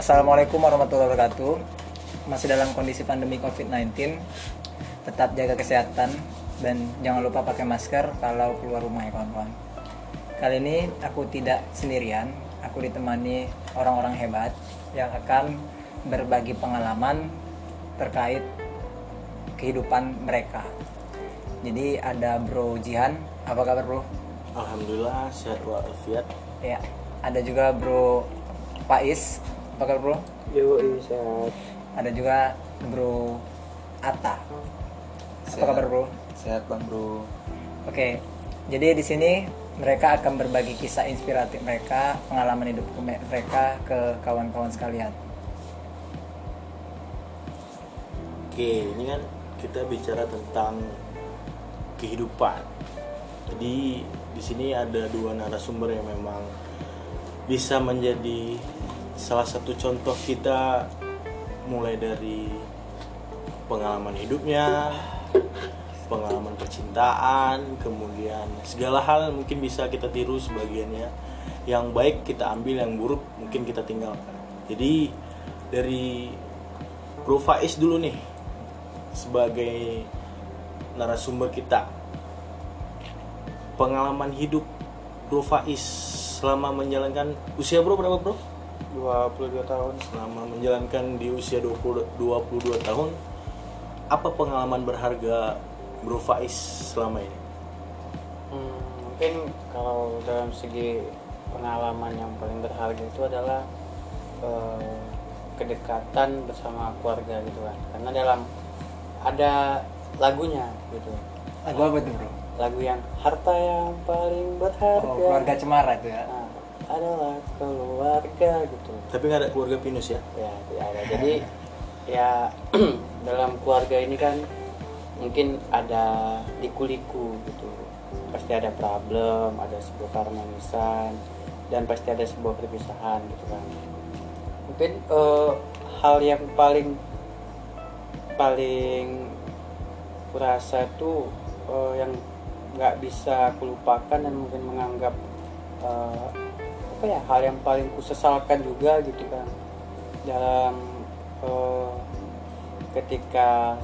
Assalamualaikum 0.00 0.64
warahmatullahi 0.64 1.12
wabarakatuh. 1.12 1.60
Masih 2.24 2.48
dalam 2.48 2.72
kondisi 2.72 3.04
pandemi 3.04 3.36
COVID-19, 3.36 4.16
tetap 5.04 5.36
jaga 5.36 5.52
kesehatan 5.60 6.08
dan 6.64 6.88
jangan 7.04 7.20
lupa 7.20 7.44
pakai 7.44 7.68
masker 7.68 8.08
kalau 8.16 8.56
keluar 8.64 8.80
rumah 8.80 9.04
ya 9.04 9.12
kawan-kawan. 9.12 9.52
Kali 10.40 10.56
ini 10.56 10.88
aku 11.04 11.28
tidak 11.28 11.60
sendirian, 11.76 12.32
aku 12.64 12.80
ditemani 12.80 13.44
orang-orang 13.76 14.16
hebat 14.16 14.56
yang 14.96 15.12
akan 15.12 15.60
berbagi 16.08 16.56
pengalaman 16.56 17.28
terkait 18.00 18.40
kehidupan 19.60 20.16
mereka. 20.24 20.64
Jadi 21.60 22.00
ada 22.00 22.40
Bro 22.40 22.80
Jihan, 22.80 23.20
apa 23.44 23.68
kabar 23.68 23.84
Bro? 23.84 24.00
Alhamdulillah 24.56 25.28
sehat 25.28 25.60
walafiat. 25.60 26.24
Ya, 26.64 26.80
ada 27.20 27.44
juga 27.44 27.76
Bro 27.76 28.24
Pais, 28.88 29.44
apa 29.80 29.96
kabar 29.96 30.12
Bro? 30.12 30.16
Yo, 30.52 30.76
sehat. 31.00 31.56
Ada 31.96 32.12
juga 32.12 32.52
Bro 32.92 33.40
Atta. 34.04 34.36
Apa 35.56 35.64
kabar 35.72 35.88
Bro? 35.88 36.04
Sehat 36.36 36.68
bang 36.68 36.84
bro. 36.84 37.24
Oke, 37.88 38.20
jadi 38.68 38.92
di 38.92 39.00
sini 39.00 39.48
mereka 39.80 40.20
akan 40.20 40.36
berbagi 40.36 40.76
kisah 40.76 41.08
inspiratif 41.08 41.64
mereka, 41.64 42.20
pengalaman 42.28 42.76
hidup 42.76 42.84
mereka 43.00 43.80
ke 43.88 44.20
kawan-kawan 44.20 44.68
sekalian. 44.68 45.16
Oke, 48.52 48.84
ini 48.84 49.08
kan 49.08 49.24
kita 49.64 49.88
bicara 49.88 50.28
tentang 50.28 50.76
kehidupan. 51.96 52.60
Jadi 53.48 54.04
di 54.04 54.42
sini 54.44 54.76
ada 54.76 55.08
dua 55.08 55.32
narasumber 55.32 55.96
yang 55.96 56.04
memang 56.04 56.44
bisa 57.48 57.80
menjadi 57.80 58.60
salah 59.20 59.44
satu 59.44 59.76
contoh 59.76 60.16
kita 60.24 60.88
mulai 61.68 62.00
dari 62.00 62.48
pengalaman 63.68 64.16
hidupnya, 64.16 64.96
pengalaman 66.08 66.56
percintaan, 66.56 67.76
kemudian 67.84 68.48
segala 68.64 69.04
hal 69.04 69.28
mungkin 69.30 69.60
bisa 69.60 69.92
kita 69.92 70.08
tiru 70.08 70.40
sebagiannya. 70.40 71.12
Yang 71.68 71.84
baik 71.92 72.16
kita 72.24 72.48
ambil, 72.48 72.80
yang 72.80 72.96
buruk 72.96 73.20
mungkin 73.36 73.68
kita 73.68 73.84
tinggalkan. 73.84 74.34
Jadi 74.72 75.12
dari 75.68 76.32
Bro 77.22 77.44
Faiz 77.44 77.76
dulu 77.76 78.00
nih 78.00 78.16
sebagai 79.12 80.02
narasumber 80.96 81.52
kita. 81.52 81.84
Pengalaman 83.76 84.32
hidup 84.32 84.64
Bro 85.28 85.44
Faiz 85.44 85.84
selama 86.40 86.72
menjalankan 86.72 87.36
usia 87.60 87.84
Bro 87.84 88.00
berapa 88.00 88.16
Bro? 88.16 88.49
22 88.94 89.62
tahun. 89.66 89.94
Selama 90.10 90.40
menjalankan 90.50 91.04
di 91.16 91.28
usia 91.30 91.62
20, 91.62 92.06
22 92.18 92.80
tahun 92.82 93.08
apa 94.10 94.28
pengalaman 94.34 94.82
berharga 94.82 95.54
Bro 96.02 96.18
Faiz 96.18 96.54
selama 96.90 97.22
ini? 97.22 97.38
Hmm, 98.50 98.82
mungkin 99.06 99.32
kalau 99.70 100.18
dalam 100.26 100.50
segi 100.50 100.98
pengalaman 101.54 102.18
yang 102.18 102.32
paling 102.42 102.58
berharga 102.58 103.02
itu 103.06 103.20
adalah 103.22 103.62
eh, 104.42 104.98
kedekatan 105.54 106.50
bersama 106.50 106.90
keluarga 106.98 107.38
gitu 107.46 107.60
kan. 107.62 107.78
Karena 107.94 108.10
dalam 108.10 108.40
ada 109.22 109.52
lagunya 110.18 110.66
gitu. 110.90 111.12
Lagu 111.62 111.80
apa 111.86 111.98
tuh 112.02 112.12
Bro? 112.18 112.30
Lagu 112.58 112.80
yang 112.82 113.00
harta 113.22 113.54
yang 113.54 113.94
paling 114.02 114.48
berharga. 114.58 115.06
Oh, 115.06 115.16
keluarga 115.16 115.52
Cemara 115.54 115.92
itu 116.02 116.08
ya. 116.10 116.26
Nah, 116.26 116.39
adalah 116.98 117.36
keluarga 117.60 118.52
gitu. 118.66 118.92
Tapi 119.10 119.22
nggak 119.30 119.40
ada 119.46 119.50
keluarga 119.54 119.76
Pinus 119.78 120.10
ya? 120.10 120.20
ya 120.34 120.52
tidak 120.70 120.84
ada 120.90 121.00
jadi 121.06 121.32
ya 122.08 122.30
dalam 123.28 123.60
keluarga 123.62 123.96
ini 124.00 124.16
kan 124.18 124.40
mungkin 125.20 125.60
ada 125.68 126.40
liku-liku 126.64 127.36
gitu 127.44 127.68
pasti 128.32 128.50
ada 128.56 128.72
problem 128.72 129.60
ada 129.60 129.76
sebuah 129.78 130.08
keharmonisan 130.10 131.12
dan 131.68 131.84
pasti 131.86 132.08
ada 132.10 132.24
sebuah 132.24 132.56
perpisahan 132.56 133.20
gitu 133.28 133.44
kan 133.52 133.64
mungkin 134.66 134.90
eh, 134.98 135.52
hal 136.00 136.16
yang 136.24 136.42
paling 136.56 136.96
paling 138.34 139.28
kurasa 140.32 140.88
itu 140.88 141.28
eh, 141.68 141.92
yang 142.00 142.12
nggak 142.80 143.02
bisa 143.04 143.52
aku 143.52 143.76
lupakan 143.76 144.18
dan 144.18 144.34
mungkin 144.34 144.62
menganggap 144.64 145.14
eh, 145.84 146.28
apa 147.00 147.16
ya 147.16 147.20
hal 147.32 147.40
yang 147.40 147.56
paling 147.64 147.88
kusesalkan 147.96 148.60
juga 148.60 149.00
gitu 149.00 149.24
kan. 149.32 149.48
Dalam 150.28 150.76
eh, 151.40 151.92
ketika 152.92 153.80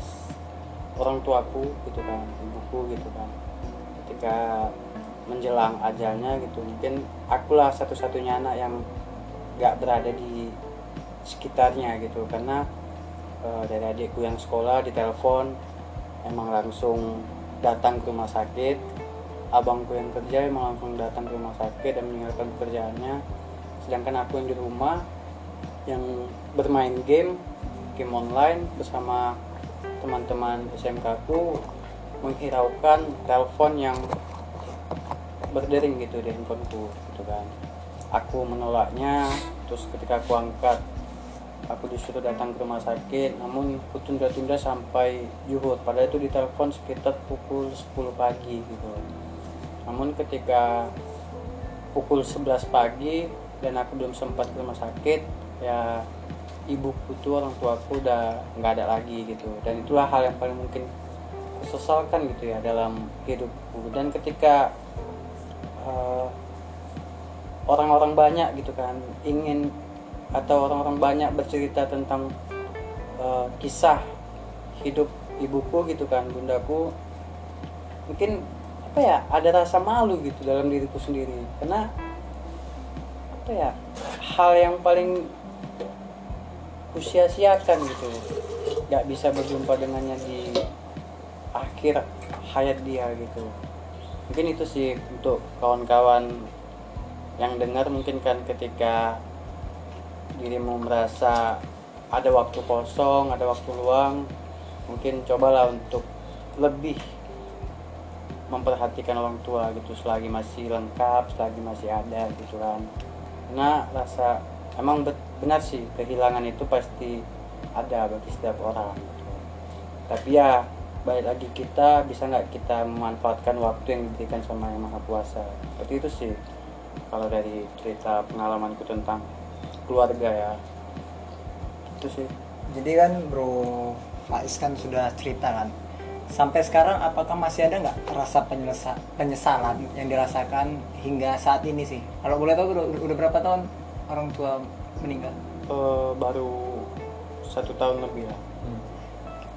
orang 1.01 1.25
tuaku 1.25 1.65
gitu 1.89 2.05
kan 2.05 2.29
ibuku 2.45 2.93
gitu 2.93 3.09
kan. 3.17 3.25
Ketika 4.05 4.37
menjelang 5.33 5.81
ajalnya 5.81 6.37
gitu 6.45 6.61
mungkin 6.61 7.09
akulah 7.33 7.73
satu-satunya 7.73 8.37
anak 8.37 8.61
yang 8.61 8.85
nggak 9.57 9.81
berada 9.81 10.13
di 10.13 10.53
sekitarnya 11.25 11.97
gitu. 12.05 12.29
Karena 12.29 12.69
eh, 13.41 13.65
dari 13.65 13.97
adikku 13.97 14.29
yang 14.29 14.37
sekolah 14.37 14.85
ditelepon 14.85 15.57
emang 16.29 16.53
langsung 16.53 17.25
datang 17.65 17.97
ke 17.97 18.13
rumah 18.13 18.29
sakit 18.29 18.77
abangku 19.55 19.95
yang 19.95 20.11
kerja 20.11 20.47
emang 20.51 20.75
langsung 20.75 20.99
datang 20.99 21.27
ke 21.27 21.33
rumah 21.35 21.55
sakit 21.59 21.93
dan 21.99 22.05
meninggalkan 22.11 22.47
pekerjaannya. 22.57 23.15
Sedangkan 23.87 24.15
aku 24.27 24.43
yang 24.43 24.49
di 24.51 24.57
rumah 24.57 24.97
yang 25.87 26.03
bermain 26.59 26.95
game 27.07 27.39
game 27.95 28.13
online 28.13 28.67
bersama 28.75 29.39
teman-teman 30.03 30.67
SMK 30.75 31.27
ku 31.31 31.59
menghiraukan 32.21 33.07
telepon 33.25 33.73
yang 33.79 33.99
berdering 35.55 36.03
gitu 36.03 36.21
di 36.21 36.35
handphoneku 36.35 36.91
gitu 36.91 37.23
kan. 37.25 37.47
Aku 38.11 38.47
menolaknya 38.47 39.31
terus 39.67 39.87
ketika 39.91 40.23
aku 40.23 40.35
angkat 40.35 40.79
aku 41.67 41.91
disuruh 41.91 42.23
datang 42.23 42.55
ke 42.55 42.63
rumah 42.63 42.79
sakit 42.79 43.43
namun 43.43 43.83
aku 43.91 43.99
tunda-tunda 44.07 44.55
sampai 44.55 45.27
yuhur 45.51 45.75
padahal 45.83 46.07
itu 46.07 46.23
ditelepon 46.23 46.71
sekitar 46.71 47.19
pukul 47.27 47.71
10 47.75 48.15
pagi 48.15 48.63
gitu 48.63 48.91
namun 49.87 50.13
ketika 50.19 50.91
pukul 51.95 52.21
11 52.21 52.69
pagi 52.69 53.31
dan 53.65 53.79
aku 53.81 53.97
belum 53.97 54.13
sempat 54.13 54.51
ke 54.53 54.57
rumah 54.61 54.77
sakit 54.77 55.25
ya 55.65 56.05
ibuku 56.67 57.15
tuh 57.23 57.39
orang 57.39 57.55
tuaku 57.63 58.03
udah 58.03 58.43
nggak 58.59 58.73
ada 58.79 58.85
lagi 58.99 59.23
gitu. 59.25 59.49
Dan 59.63 59.87
itulah 59.87 60.07
hal 60.11 60.27
yang 60.27 60.37
paling 60.37 60.59
mungkin 60.59 60.85
kusesalkan 61.63 62.27
gitu 62.37 62.51
ya 62.53 62.59
dalam 62.61 63.07
hidupku. 63.25 63.89
Dan 63.95 64.11
ketika 64.11 64.75
eh, 65.87 66.27
orang-orang 67.71 68.13
banyak 68.19 68.49
gitu 68.61 68.75
kan 68.75 68.99
ingin 69.23 69.71
atau 70.35 70.67
orang-orang 70.67 70.99
banyak 70.99 71.31
bercerita 71.39 71.87
tentang 71.87 72.35
eh, 73.23 73.47
kisah 73.63 74.03
hidup 74.83 75.09
ibuku 75.39 75.87
gitu 75.93 76.05
kan 76.09 76.27
bundaku 76.29 76.93
mungkin 78.07 78.41
apa 78.97 79.05
ya 79.05 79.21
ada 79.29 79.61
rasa 79.61 79.77
malu 79.77 80.25
gitu 80.25 80.41
dalam 80.49 80.73
diriku 80.73 80.97
sendiri. 80.97 81.37
Karena 81.61 81.85
apa 83.29 83.51
ya 83.53 83.77
hal 84.25 84.57
yang 84.57 84.81
paling 84.81 85.29
kusia-siakan 86.97 87.85
gitu. 87.93 88.09
Nggak 88.89 89.05
bisa 89.05 89.37
berjumpa 89.37 89.77
dengannya 89.77 90.17
di 90.25 90.49
akhir 91.53 92.09
hayat 92.57 92.81
dia 92.89 93.05
gitu. 93.21 93.45
Mungkin 94.33 94.57
itu 94.57 94.65
sih 94.65 94.97
untuk 95.13 95.45
kawan-kawan 95.61 96.33
yang 97.37 97.61
dengar 97.61 97.93
mungkin 97.93 98.25
kan 98.25 98.49
ketika 98.49 99.21
dirimu 100.41 100.81
merasa 100.81 101.61
ada 102.09 102.33
waktu 102.33 102.65
kosong 102.65 103.29
ada 103.29 103.45
waktu 103.45 103.77
luang 103.77 104.25
mungkin 104.89 105.21
cobalah 105.29 105.69
untuk 105.69 106.01
lebih 106.57 106.97
memperhatikan 108.47 109.19
orang 109.19 109.39
tua 109.43 109.75
gitu 109.75 109.93
selagi 109.99 110.31
masih 110.31 110.71
lengkap 110.71 111.35
selagi 111.35 111.61
masih 111.63 111.89
ada 111.91 112.31
gitu 112.39 112.57
kan 112.63 112.81
karena 113.51 113.87
rasa 113.95 114.43
emang 114.79 115.07
benar 115.43 115.61
sih 115.63 115.83
kehilangan 115.99 116.43
itu 116.47 116.63
pasti 116.67 117.23
ada 117.75 118.11
bagi 118.11 118.31
setiap 118.31 118.57
orang 118.63 118.95
gitu. 118.95 119.33
tapi 120.11 120.29
ya 120.39 120.63
baik 121.07 121.25
lagi 121.27 121.49
kita 121.55 122.03
bisa 122.07 122.27
nggak 122.27 122.51
kita 122.51 122.83
memanfaatkan 122.87 123.55
waktu 123.59 123.87
yang 123.95 124.03
diberikan 124.11 124.43
sama 124.43 124.71
yang 124.71 124.83
maha 124.83 124.99
kuasa 125.07 125.43
seperti 125.79 125.93
itu 126.03 126.09
sih 126.11 126.33
kalau 127.11 127.31
dari 127.31 127.63
cerita 127.79 128.27
pengalamanku 128.27 128.83
tentang 128.83 129.23
keluarga 129.87 130.31
ya 130.31 130.53
itu 131.97 132.23
sih 132.23 132.29
Jadi 132.77 132.93
kan 132.93 133.13
Bro 133.31 133.95
Faiz 134.27 134.59
kan 134.59 134.75
sudah 134.75 135.09
cerita 135.15 135.49
kan. 135.49 135.69
Sampai 136.27 136.61
sekarang 136.61 136.99
apakah 136.99 137.35
masih 137.35 137.65
ada 137.65 137.81
nggak 137.81 138.13
rasa 138.13 138.45
penyelesa- 138.45 138.99
penyesalan 139.15 139.79
yang 139.95 140.07
dirasakan 140.07 140.75
hingga 140.99 141.35
saat 141.37 141.63
ini 141.63 141.83
sih? 141.83 142.03
Kalau 142.21 142.37
boleh 142.37 142.53
tahu 142.53 142.73
udah, 142.73 142.85
udah 143.01 143.17
berapa 143.17 143.39
tahun 143.39 143.63
orang 144.07 144.29
tua 144.31 144.59
meninggal? 144.99 145.33
eh, 145.67 146.11
baru 146.15 146.79
satu 147.45 147.75
tahun 147.75 147.99
lebih 148.01 148.23
lah 148.25 148.39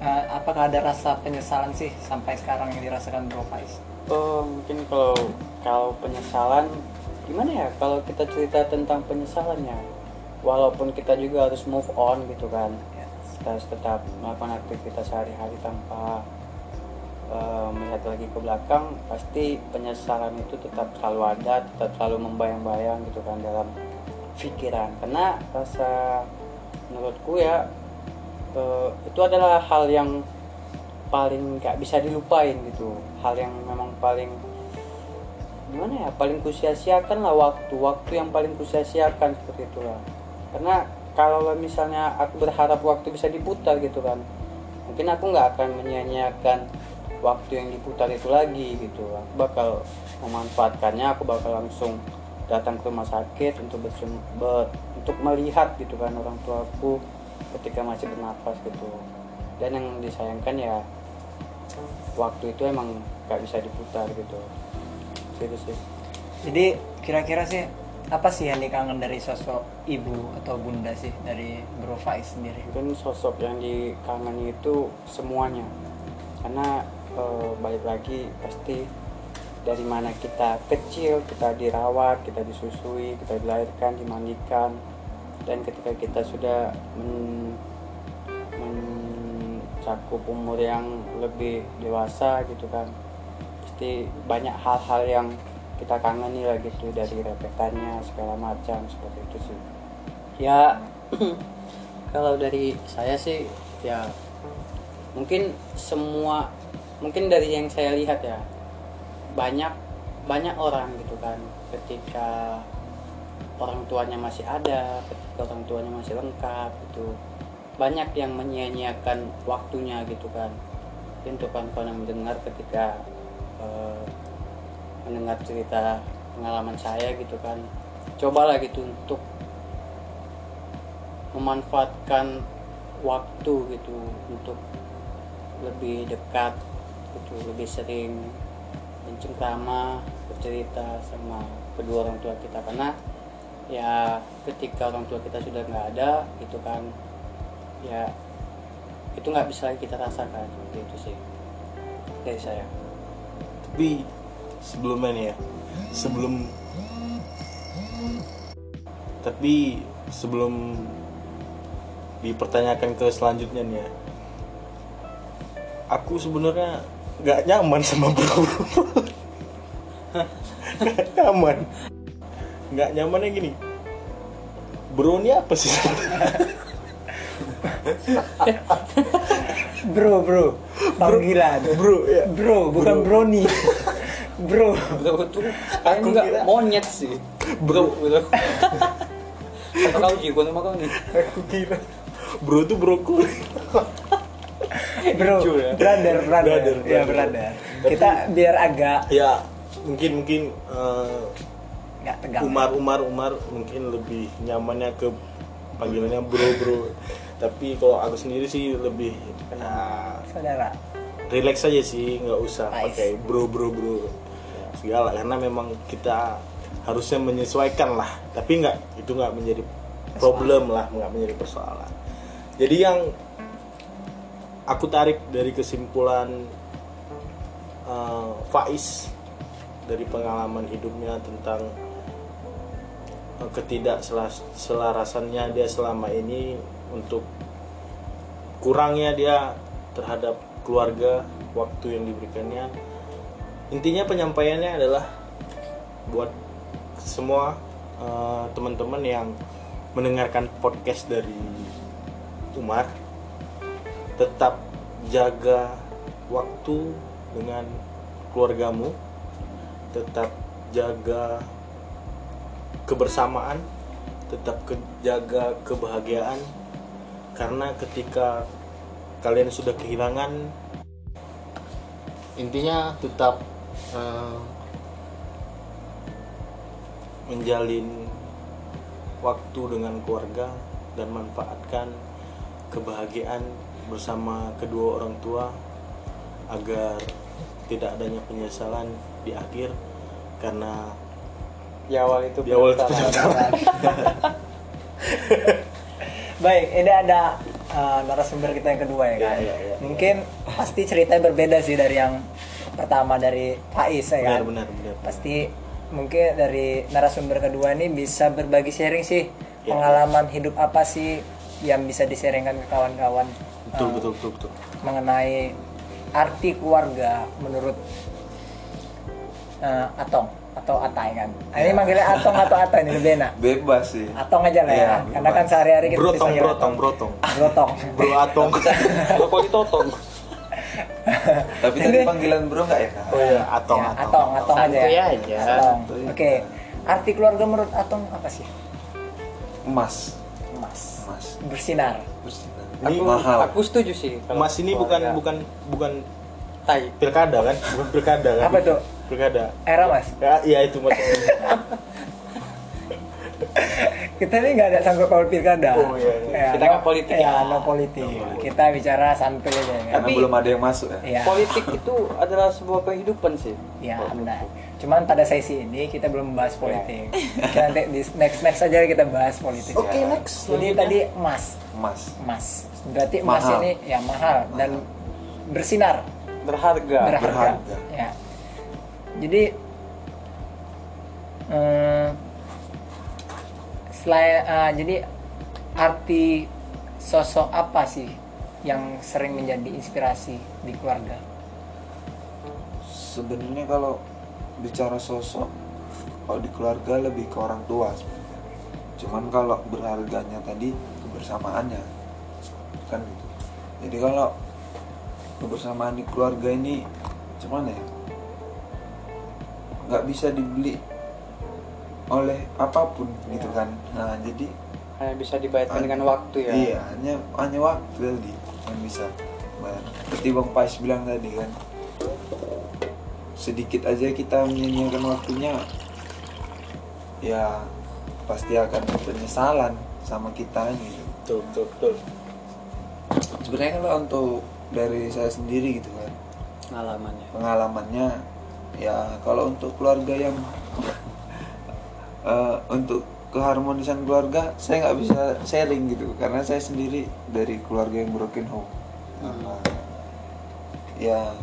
Eh, 0.00 0.22
apakah 0.32 0.64
ada 0.66 0.80
rasa 0.82 1.12
penyesalan 1.20 1.70
sih 1.70 1.92
sampai 2.00 2.32
sekarang 2.32 2.72
yang 2.72 2.80
dirasakan 2.82 3.28
Bro 3.28 3.44
Faiz? 3.46 3.76
Oh, 4.08 4.40
mungkin 4.42 4.88
kalau 4.88 5.12
kalau 5.60 5.92
penyesalan 6.00 6.72
gimana 7.28 7.52
ya 7.52 7.68
kalau 7.76 8.00
kita 8.02 8.24
cerita 8.26 8.64
tentang 8.64 9.04
penyesalannya 9.04 9.76
walaupun 10.40 10.90
kita 10.90 11.14
juga 11.14 11.46
harus 11.46 11.68
move 11.68 11.84
on 11.94 12.24
gitu 12.26 12.48
kan 12.48 12.72
Ya. 12.90 13.04
kita 13.36 13.48
harus 13.52 13.66
tetap 13.68 14.00
melakukan 14.18 14.56
aktivitas 14.56 15.04
sehari-hari 15.04 15.54
tanpa 15.60 16.24
eh, 17.30 17.68
melihat 17.72 18.02
lagi 18.04 18.26
ke 18.26 18.38
belakang 18.42 18.84
pasti 19.06 19.44
penyesalan 19.70 20.34
itu 20.42 20.58
tetap 20.58 20.90
selalu 20.98 21.20
ada 21.38 21.64
tetap 21.64 21.90
selalu 21.96 22.26
membayang-bayang 22.26 23.00
gitu 23.08 23.22
kan 23.22 23.38
dalam 23.40 23.66
pikiran. 24.36 24.90
Karena 24.98 25.38
rasa 25.54 26.22
menurutku 26.90 27.38
ya 27.38 27.70
eh, 28.58 28.88
itu 29.06 29.20
adalah 29.22 29.62
hal 29.62 29.86
yang 29.86 30.20
paling 31.10 31.58
nggak 31.62 31.78
bisa 31.78 32.02
dilupain 32.02 32.58
gitu. 32.74 32.98
Hal 33.22 33.38
yang 33.38 33.54
memang 33.66 33.94
paling 34.02 34.30
gimana 35.70 35.94
ya 36.06 36.10
paling 36.18 36.42
kusia-siakan 36.42 37.22
lah 37.22 37.34
waktu 37.34 37.74
waktu 37.78 38.18
yang 38.18 38.34
paling 38.34 38.58
kusia-siakan 38.58 39.38
seperti 39.38 39.70
itulah 39.70 40.02
karena 40.50 40.82
kalau 41.14 41.54
misalnya 41.54 42.10
aku 42.18 42.42
berharap 42.42 42.82
waktu 42.82 43.14
bisa 43.14 43.30
diputar 43.30 43.78
gitu 43.78 44.02
kan 44.02 44.18
mungkin 44.90 45.06
aku 45.06 45.30
nggak 45.30 45.54
akan 45.54 45.68
menyia-nyiakan 45.78 46.66
waktu 47.20 47.52
yang 47.56 47.68
diputar 47.72 48.08
itu 48.08 48.28
lagi 48.28 48.76
gitu. 48.80 49.04
Aku 49.14 49.32
bakal 49.36 49.68
memanfaatkannya 50.24 51.06
aku 51.12 51.22
bakal 51.24 51.64
langsung 51.64 52.00
datang 52.48 52.76
ke 52.80 52.90
rumah 52.90 53.06
sakit 53.06 53.62
untuk 53.62 53.86
bersum- 53.86 54.24
ber- 54.40 54.72
untuk 54.98 55.16
melihat 55.22 55.76
gitu 55.78 55.94
kan 55.96 56.12
orang 56.16 56.36
tuaku 56.44 56.98
ketika 57.60 57.80
masih 57.84 58.10
bernapas 58.10 58.56
gitu. 58.66 58.88
Dan 59.60 59.76
yang 59.76 59.86
disayangkan 60.00 60.56
ya 60.56 60.74
waktu 62.16 62.52
itu 62.52 62.62
emang 62.66 62.98
nggak 63.28 63.40
bisa 63.44 63.62
diputar 63.62 64.08
gitu. 64.12 64.40
Gitu 65.38 65.56
sih. 65.68 65.76
Jadi 66.48 66.66
kira-kira 67.04 67.44
sih 67.44 67.64
apa 68.10 68.26
sih 68.26 68.50
yang 68.50 68.58
dikangen 68.58 68.98
dari 68.98 69.22
sosok 69.22 69.86
ibu 69.86 70.34
atau 70.42 70.58
bunda 70.58 70.90
sih 70.98 71.14
dari 71.22 71.62
Bro 71.78 71.94
Faiz 71.94 72.34
sendiri? 72.34 72.58
mungkin 72.66 72.90
sosok 72.98 73.38
yang 73.38 73.62
dikangeni 73.62 74.50
itu 74.50 74.90
semuanya. 75.06 75.62
Karena 76.42 76.82
eh, 77.16 77.50
balik 77.58 77.84
lagi 77.86 78.30
pasti 78.42 78.86
dari 79.60 79.84
mana 79.84 80.08
kita 80.16 80.56
kecil 80.72 81.20
kita 81.28 81.52
dirawat 81.52 82.24
kita 82.24 82.40
disusui 82.44 83.16
kita 83.24 83.40
dilahirkan 83.40 83.98
dimandikan. 83.98 84.74
Dan 85.48 85.64
ketika 85.64 85.96
kita 85.96 86.20
sudah 86.20 86.68
men- 87.00 87.56
mencakup 88.60 90.20
umur 90.28 90.60
yang 90.60 90.84
lebih 91.18 91.64
dewasa 91.80 92.44
gitu 92.44 92.68
kan 92.68 92.86
pasti 93.64 94.04
banyak 94.28 94.52
hal-hal 94.52 95.02
yang 95.08 95.26
kita 95.80 95.96
kangeni 96.04 96.44
lah 96.44 96.60
gitu 96.60 96.92
dari 96.92 97.24
repetannya 97.24 98.04
segala 98.04 98.36
macam 98.36 98.84
seperti 98.84 99.18
itu 99.32 99.38
sih. 99.48 99.58
Ya 100.44 100.76
kalau 102.12 102.36
dari 102.36 102.76
saya 102.84 103.16
sih 103.16 103.48
ya 103.80 104.04
mungkin 105.16 105.56
semua 105.74 106.52
mungkin 107.00 107.32
dari 107.32 107.56
yang 107.56 107.66
saya 107.72 107.96
lihat 107.96 108.20
ya 108.20 108.38
banyak 109.32 109.72
banyak 110.28 110.54
orang 110.54 110.92
gitu 111.00 111.16
kan 111.18 111.40
ketika 111.72 112.60
orang 113.56 113.84
tuanya 113.88 114.16
masih 114.20 114.44
ada 114.44 115.00
ketika 115.08 115.48
orang 115.48 115.64
tuanya 115.64 115.92
masih 115.92 116.14
lengkap 116.16 116.70
gitu 116.88 117.16
banyak 117.80 118.12
yang 118.12 118.36
menyia-nyiakan 118.36 119.32
waktunya 119.48 120.04
gitu 120.04 120.28
kan. 120.36 120.52
Mungkin 121.20 121.40
untuk 121.40 121.48
kawan-kawan 121.56 121.88
yang 121.88 121.98
mendengar 122.04 122.36
ketika 122.44 123.00
eh, 123.56 124.04
mendengar 125.08 125.40
cerita 125.48 126.04
pengalaman 126.36 126.76
saya 126.76 127.16
gitu 127.16 127.40
kan 127.40 127.56
cobalah 128.20 128.60
gitu 128.60 128.84
untuk 128.84 129.20
memanfaatkan 131.32 132.44
waktu 133.00 133.54
gitu 133.76 133.96
untuk 134.28 134.60
lebih 135.64 136.04
dekat 136.04 136.52
gitu. 137.16 137.34
Lebih 137.50 137.68
sering 137.68 138.12
mencengkrama 139.08 140.04
bercerita 140.30 141.02
sama 141.06 141.42
kedua 141.74 142.06
orang 142.06 142.18
tua 142.22 142.34
kita. 142.38 142.62
Karena 142.62 142.94
ya 143.70 144.18
ketika 144.46 144.90
orang 144.90 145.06
tua 145.06 145.22
kita 145.22 145.38
sudah 145.42 145.62
nggak 145.62 145.86
ada 145.94 146.26
gitu 146.42 146.58
kan 146.66 146.82
ya 147.86 148.10
itu 149.14 149.26
nggak 149.26 149.48
bisa 149.50 149.74
kita 149.78 149.98
rasakan. 149.98 150.46
Seperti 150.46 150.78
itu 150.78 150.96
sih 151.10 151.16
dari 152.22 152.40
saya. 152.40 152.66
Tapi 153.70 154.04
sebelumnya 154.60 155.10
nih 155.16 155.24
ya 155.32 155.36
sebelum 155.90 156.44
tapi 159.20 159.80
sebelum 160.12 160.76
dipertanyakan 162.20 162.96
ke 162.96 163.06
selanjutnya 163.08 163.64
nih 163.64 163.78
ya 163.80 163.88
aku 165.88 166.20
sebenarnya 166.20 166.84
nggak 167.20 167.40
nyaman 167.46 167.80
sama 167.84 168.08
bro. 168.12 168.40
Nggak 170.80 171.06
nyaman. 171.16 171.56
Nggak 172.72 172.90
nyamannya 172.96 173.28
gini. 173.30 173.50
Bro 174.96 175.22
ini 175.22 175.30
apa 175.36 175.54
sih? 175.54 175.70
Bro, 179.80 180.22
bro, 180.28 180.46
panggilan. 181.00 181.60
bro 181.76 182.04
ya. 182.04 182.24
Bro, 182.28 182.68
bukan 182.74 182.96
brownie. 183.00 183.48
Bro. 184.40 184.76
bro 184.76 185.24
tuh 185.28 185.44
Aku 185.84 185.88
aku 185.88 186.06
nggak 186.16 186.44
monyet 186.48 186.84
sih. 186.84 187.16
Bro. 187.60 187.96
Bro 187.96 188.20
kau 190.00 190.16
juga 190.18 190.40
sama 190.48 190.60
kau 190.64 190.74
nih. 190.76 190.90
Aku 191.16 191.40
kira 191.48 191.76
bro 192.40 192.64
tuh 192.64 192.76
brokoli 192.78 193.28
Bro, 195.16 195.34
Lucu 195.38 195.52
ya. 195.56 195.72
brother, 195.74 196.16
brother. 196.22 196.44
Brother, 196.46 196.76
Ya, 196.82 197.00
brother. 197.02 197.06
brother. 197.06 197.50
Tapi- 197.80 197.90
Kita 197.90 198.08
biar 198.30 198.54
agak 198.56 199.00
ya 199.08 199.30
mungkin 199.82 200.10
mungkin 200.18 200.42
eh, 200.50 201.20
nggak 202.00 202.16
tegang. 202.20 202.42
Umar 202.42 202.68
Umar 202.72 203.00
Umar 203.00 203.32
mungkin 203.48 203.90
lebih 203.90 204.28
nyamannya 204.40 204.90
ke 204.96 205.08
panggilannya 205.76 206.20
bro 206.22 206.48
bro 206.56 206.78
tapi 207.36 207.72
kalau 207.74 207.96
aku 207.98 208.12
sendiri 208.14 208.44
sih 208.44 208.72
lebih 208.74 209.16
ah, 209.56 210.20
Saudara. 210.28 210.68
relax 211.28 211.64
aja 211.64 211.80
sih 211.80 212.20
nggak 212.20 212.36
usah 212.36 212.68
Nice. 212.68 212.92
pakai 212.92 213.08
bro 213.16 213.48
bro 213.48 213.72
bro 213.72 214.04
segala 214.76 215.12
karena 215.12 215.40
memang 215.40 215.72
kita 215.86 216.36
harusnya 216.82 217.16
menyesuaikan 217.16 217.96
lah 217.96 218.12
tapi 218.32 218.60
nggak 218.60 218.76
itu 218.98 219.10
nggak 219.10 219.32
menjadi 219.32 219.62
problem 220.16 220.68
lah 220.68 220.84
nggak 220.90 221.10
menjadi 221.10 221.34
persoalan 221.36 221.88
jadi 222.56 222.76
yang 222.82 222.98
aku 224.66 224.86
tarik 224.90 225.18
dari 225.32 225.54
kesimpulan 225.54 226.28
eh, 227.88 228.32
Faiz 228.52 229.08
dari 229.88 230.04
pengalaman 230.06 230.68
hidupnya 230.68 231.18
tentang 231.22 231.70
eh, 233.40 233.50
ketidakselarasannya 233.54 235.56
dia 235.56 235.66
selama 235.66 236.12
ini 236.12 236.58
untuk 236.92 237.24
kurangnya 238.60 239.16
dia 239.16 239.36
terhadap 239.96 240.36
keluarga 240.62 241.24
waktu 241.56 241.98
yang 241.98 242.04
diberikannya. 242.06 242.70
Intinya 243.70 244.02
penyampaiannya 244.04 244.70
adalah 244.76 245.04
buat 246.10 246.30
semua 247.00 247.56
eh, 247.98 248.44
teman-teman 248.52 249.02
yang 249.02 249.28
mendengarkan 249.96 250.46
podcast 250.62 251.10
dari 251.10 251.34
Umar 252.54 252.86
tetap 254.20 254.60
jaga 255.08 255.72
waktu 256.28 256.92
dengan 257.32 257.64
keluargamu 258.36 258.92
tetap 259.96 260.28
jaga 260.76 261.40
kebersamaan 262.84 263.58
tetap 264.30 264.62
jaga 265.02 265.58
kebahagiaan. 265.66 266.38
Karena 267.34 267.74
ketika 267.74 268.46
kalian 269.26 269.50
sudah 269.50 269.74
kehilangan 269.74 270.30
intinya 272.38 272.94
tetap 273.02 273.42
eh, 273.92 274.38
menjalin 277.28 278.06
waktu 279.20 279.60
dengan 279.76 280.00
keluarga 280.06 280.48
dan 280.96 281.08
manfaatkan 281.12 281.88
kebahagiaan 282.72 283.44
bersama 283.90 284.54
kedua 284.56 285.02
orang 285.02 285.14
tua 285.18 285.50
agar 286.48 286.96
tidak 287.66 287.94
adanya 287.98 288.22
penyesalan 288.26 288.86
di 289.22 289.34
akhir 289.34 289.70
karena 290.38 290.94
di 291.90 291.98
awal 291.98 292.22
itu 292.24 292.40
di 292.46 292.54
awal 292.54 292.72
itu. 292.72 292.84
Baik, 296.40 296.66
ini 296.72 296.88
ada 296.88 297.36
uh, 297.68 298.00
narasumber 298.08 298.56
kita 298.56 298.72
yang 298.72 298.82
kedua 298.88 299.04
ya 299.12 299.16
kan. 299.20 299.36
Iya, 299.36 299.42
iya, 299.44 299.54
iya. 299.60 299.76
Mungkin 299.84 300.14
pasti 300.48 300.88
ceritanya 300.88 301.28
berbeda 301.28 301.60
sih 301.60 301.76
dari 301.76 302.00
yang 302.00 302.16
pertama 302.72 303.20
dari 303.20 303.58
Faiz 303.76 304.08
ya 304.08 304.22
benar 304.24 304.40
kan. 304.40 304.46
benar 304.48 304.66
benar 304.72 304.94
Pasti 305.04 305.36
mungkin 305.92 306.38
dari 306.38 306.86
narasumber 306.88 307.42
kedua 307.44 307.74
ini 307.76 307.92
bisa 307.92 308.30
berbagi 308.32 308.72
sharing 308.72 309.04
sih 309.04 309.26
Iya. 309.60 309.76
pengalaman 309.76 310.32
hidup 310.32 310.56
apa 310.56 310.88
sih 310.88 311.20
yang 311.60 311.84
bisa 311.84 312.08
disaringkan 312.08 312.56
ke 312.56 312.66
kawan-kawan 312.72 313.28
betul 313.70 313.86
uh, 313.86 313.92
betul 313.94 314.10
betul 314.12 314.30
betul 314.34 314.50
mengenai 314.80 315.54
arti 316.10 316.50
keluarga 316.52 317.12
menurut 317.38 317.76
uh, 319.60 319.86
Atong 319.96 320.26
atau 320.50 320.82
Atai 320.82 321.14
kan. 321.14 321.30
Iya. 321.54 321.62
Ini 321.62 321.72
manggilnya 321.72 322.06
Atong 322.10 322.34
atau 322.34 322.56
Atai 322.58 322.82
ini 322.82 322.90
lebih 322.92 323.12
enak. 323.16 323.32
bebas 323.38 323.84
sih 323.88 324.10
Atong 324.12 324.42
aja 324.42 324.66
lah 324.66 324.74
ya, 324.74 324.82
Iya, 324.82 324.96
karena 325.14 325.30
kan 325.30 325.44
sehari-hari 325.46 325.86
kita 325.88 326.00
brotong 326.02 326.28
bisa 326.28 326.42
brotong 326.42 326.72
brotong 326.74 327.12
brotong. 327.38 327.70
bro 327.96 328.10
atong 328.18 328.48
kau 329.22 329.38
ditotong, 329.40 329.86
tapi 331.62 331.76
tadi 331.78 331.98
panggilan 332.02 332.42
bro 332.46 332.62
nggak 332.66 332.80
ya 332.80 332.90
oh 333.08 333.20
iya 333.20 333.42
atong 333.48 333.78
Ya, 333.78 333.90
atong 333.94 334.02
atong, 334.02 334.28
atong 334.36 334.56
aja. 334.58 334.66
Santuy 334.74 334.92
ya. 334.92 335.04
aja. 335.06 335.36
Atong. 335.38 335.78
Santuy. 335.86 336.02
Oke. 336.10 336.32
Arti 336.80 337.10
keluarga 337.12 337.44
menurut 337.44 337.72
Atong 337.72 338.02
apa 338.10 338.26
sih? 338.26 338.46
emas 339.62 340.16
Emas. 340.50 340.80
emas 341.06 341.24
Bersinar. 341.46 342.00
bersinar 342.20 342.59
Ini 342.82 342.98
mahal 342.98 343.38
aku 343.44 343.60
setuju 343.60 343.92
sih. 343.92 344.16
kalau 344.22 344.40
Mas 344.40 344.56
ini 344.56 344.72
bukan 344.72 344.88
keluarga. 344.98 345.12
bukan 345.12 345.36
bukan 345.68 345.92
tai. 346.62 346.88
pilkada 346.96 347.38
kan 347.42 347.56
bukan 347.68 347.86
pilkada 347.90 348.30
kan 348.36 348.46
Apa 348.46 348.58
tuh? 348.60 348.78
pilkada 349.06 349.44
Era 349.64 349.84
Mas. 349.86 350.06
ya 350.16 350.40
iya 350.42 350.58
itu 350.62 350.78
mas 350.78 350.96
Kita 354.12 354.36
ini 354.36 354.52
nggak 354.52 354.68
ada 354.68 354.80
sangkut 354.82 355.08
paut 355.08 355.24
pilkada. 355.26 355.72
Oh, 355.74 355.96
iya, 355.96 356.12
iya. 356.22 356.28
Ya, 356.30 356.48
Kita 356.52 356.60
no- 356.62 356.70
nggak 356.70 356.84
politik 356.84 357.14
Ya, 357.14 357.24
ya. 357.24 357.40
no 357.42 357.56
politik. 357.62 358.04
Kita 358.36 358.62
bicara 358.68 359.08
santuy 359.14 359.48
aja 359.48 359.64
kan. 359.64 359.80
karena 359.80 359.96
Tapi- 359.96 360.12
belum 360.14 360.32
ada 360.34 360.48
yang 360.50 360.60
masuk 360.60 360.88
ya 360.90 361.00
Iya. 361.02 361.20
Politik 361.24 361.64
itu 361.66 361.94
adalah 362.14 362.48
sebuah 362.50 362.80
kehidupan 362.84 363.32
sih. 363.34 363.56
Ya, 363.80 363.96
benar. 364.06 364.44
Cuman 364.76 365.04
pada 365.04 365.24
sesi 365.24 365.64
ini 365.64 365.88
kita 365.88 366.06
belum 366.06 366.32
bahas 366.32 366.52
politik. 366.54 367.08
Kita 367.16 367.58
nanti 367.66 367.80
di 367.88 368.00
next 368.14 368.40
next 368.40 368.60
aja 368.60 368.84
kita 368.84 369.04
bahas 369.04 369.36
politik. 369.36 369.72
Oke, 369.72 369.88
Ya. 369.94 370.04
next. 370.06 370.44
Jadi 370.46 370.66
tadi 370.74 370.98
emas, 371.10 371.56
emas 371.72 372.00
emas. 372.20 372.46
Berarti 372.88 373.16
emas 373.20 373.44
Mahal. 373.44 373.60
ini 373.60 373.72
ya 373.84 373.98
mahal 374.00 374.38
dan 374.56 374.70
bersinar, 375.52 376.00
Berharga. 376.48 377.00
berharga. 377.04 377.20
berharga. 377.60 377.76
Ya. 377.92 378.08
Jadi 379.20 379.42
eh, 381.52 382.08
selain 383.92 384.38
eh, 384.48 384.70
jadi 384.80 384.96
arti 385.76 386.48
sosok 386.96 387.52
apa 387.52 387.84
sih 387.84 388.08
yang 388.64 388.96
sering 389.04 389.36
menjadi 389.36 389.68
inspirasi 389.68 390.40
di 390.64 390.72
keluarga? 390.80 391.20
sebenarnya 393.10 393.66
kalau 393.66 393.98
bicara 394.62 394.94
sosok 395.02 395.50
kalau 396.30 396.38
di 396.38 396.50
keluarga 396.54 397.10
lebih 397.10 397.26
ke 397.26 397.36
orang 397.42 397.58
tua 397.66 397.90
sebenarnya 397.90 398.40
cuman 399.02 399.24
kalau 399.34 399.58
berharganya 399.66 400.38
tadi 400.46 400.70
kebersamaannya 401.02 401.82
kan 402.90 403.00
gitu 403.00 403.24
jadi 403.86 403.96
kalau 404.02 404.28
kebersamaan 405.40 405.96
di 405.96 406.04
keluarga 406.04 406.52
ini 406.52 406.84
cuman 407.40 407.70
ya 407.70 407.80
nggak 409.88 410.04
bisa 410.10 410.28
dibeli 410.34 410.76
oleh 412.10 412.42
apa 412.58 412.90
pun 412.92 413.06
gitu 413.30 413.48
kan 413.54 413.70
nah 413.94 414.18
jadi 414.20 414.50
Hanya 415.00 415.16
bisa 415.16 415.40
dibayarkan 415.40 415.80
dengan 415.80 416.04
waktu 416.04 416.44
ya. 416.44 416.52
Iya, 416.52 416.78
hanya 416.92 417.16
hanya 417.40 417.56
waktu 417.56 417.96
tadi 418.04 418.32
yang 418.68 418.78
bisa 418.84 419.08
bayar. 419.64 419.80
Seperti 420.04 420.28
Bang 420.28 420.52
Pais 420.52 420.76
bilang 420.76 421.08
tadi 421.08 421.40
kan, 421.40 421.48
sedikit 423.32 423.88
aja 423.88 424.12
kita 424.12 424.44
menyanyiakan 424.44 425.00
waktunya, 425.08 425.56
ya 427.24 427.64
pasti 428.28 428.60
akan 428.60 428.84
penyesalan 429.00 429.72
sama 430.04 430.28
kita 430.36 430.68
gitu. 430.76 431.00
betul 431.24 431.40
betul 431.48 431.64
betul 431.72 432.19
Sebenarnya 433.50 433.82
kalau 433.82 433.92
untuk 433.98 434.46
dari 434.70 435.10
saya 435.10 435.26
sendiri 435.26 435.82
gitu 435.82 435.90
kan, 435.90 436.12
Pengalamannya. 436.70 437.26
pengalamannya 437.34 438.08
ya 438.78 439.18
kalau 439.26 439.50
untuk 439.50 439.74
keluarga 439.74 440.14
yang 440.14 440.38
eh, 442.30 442.56
untuk 442.70 443.02
keharmonisan 443.34 444.06
keluarga 444.06 444.54
saya 444.54 444.86
nggak 444.86 444.98
bisa 445.02 445.20
sharing 445.42 445.90
gitu. 445.90 446.14
Karena 446.14 446.46
saya 446.46 446.62
sendiri 446.62 447.10
dari 447.26 447.58
keluarga 447.66 447.98
yang 447.98 448.14
broken 448.14 448.46
home. 448.46 448.70
Karena, 449.18 449.54
ya 451.02 451.34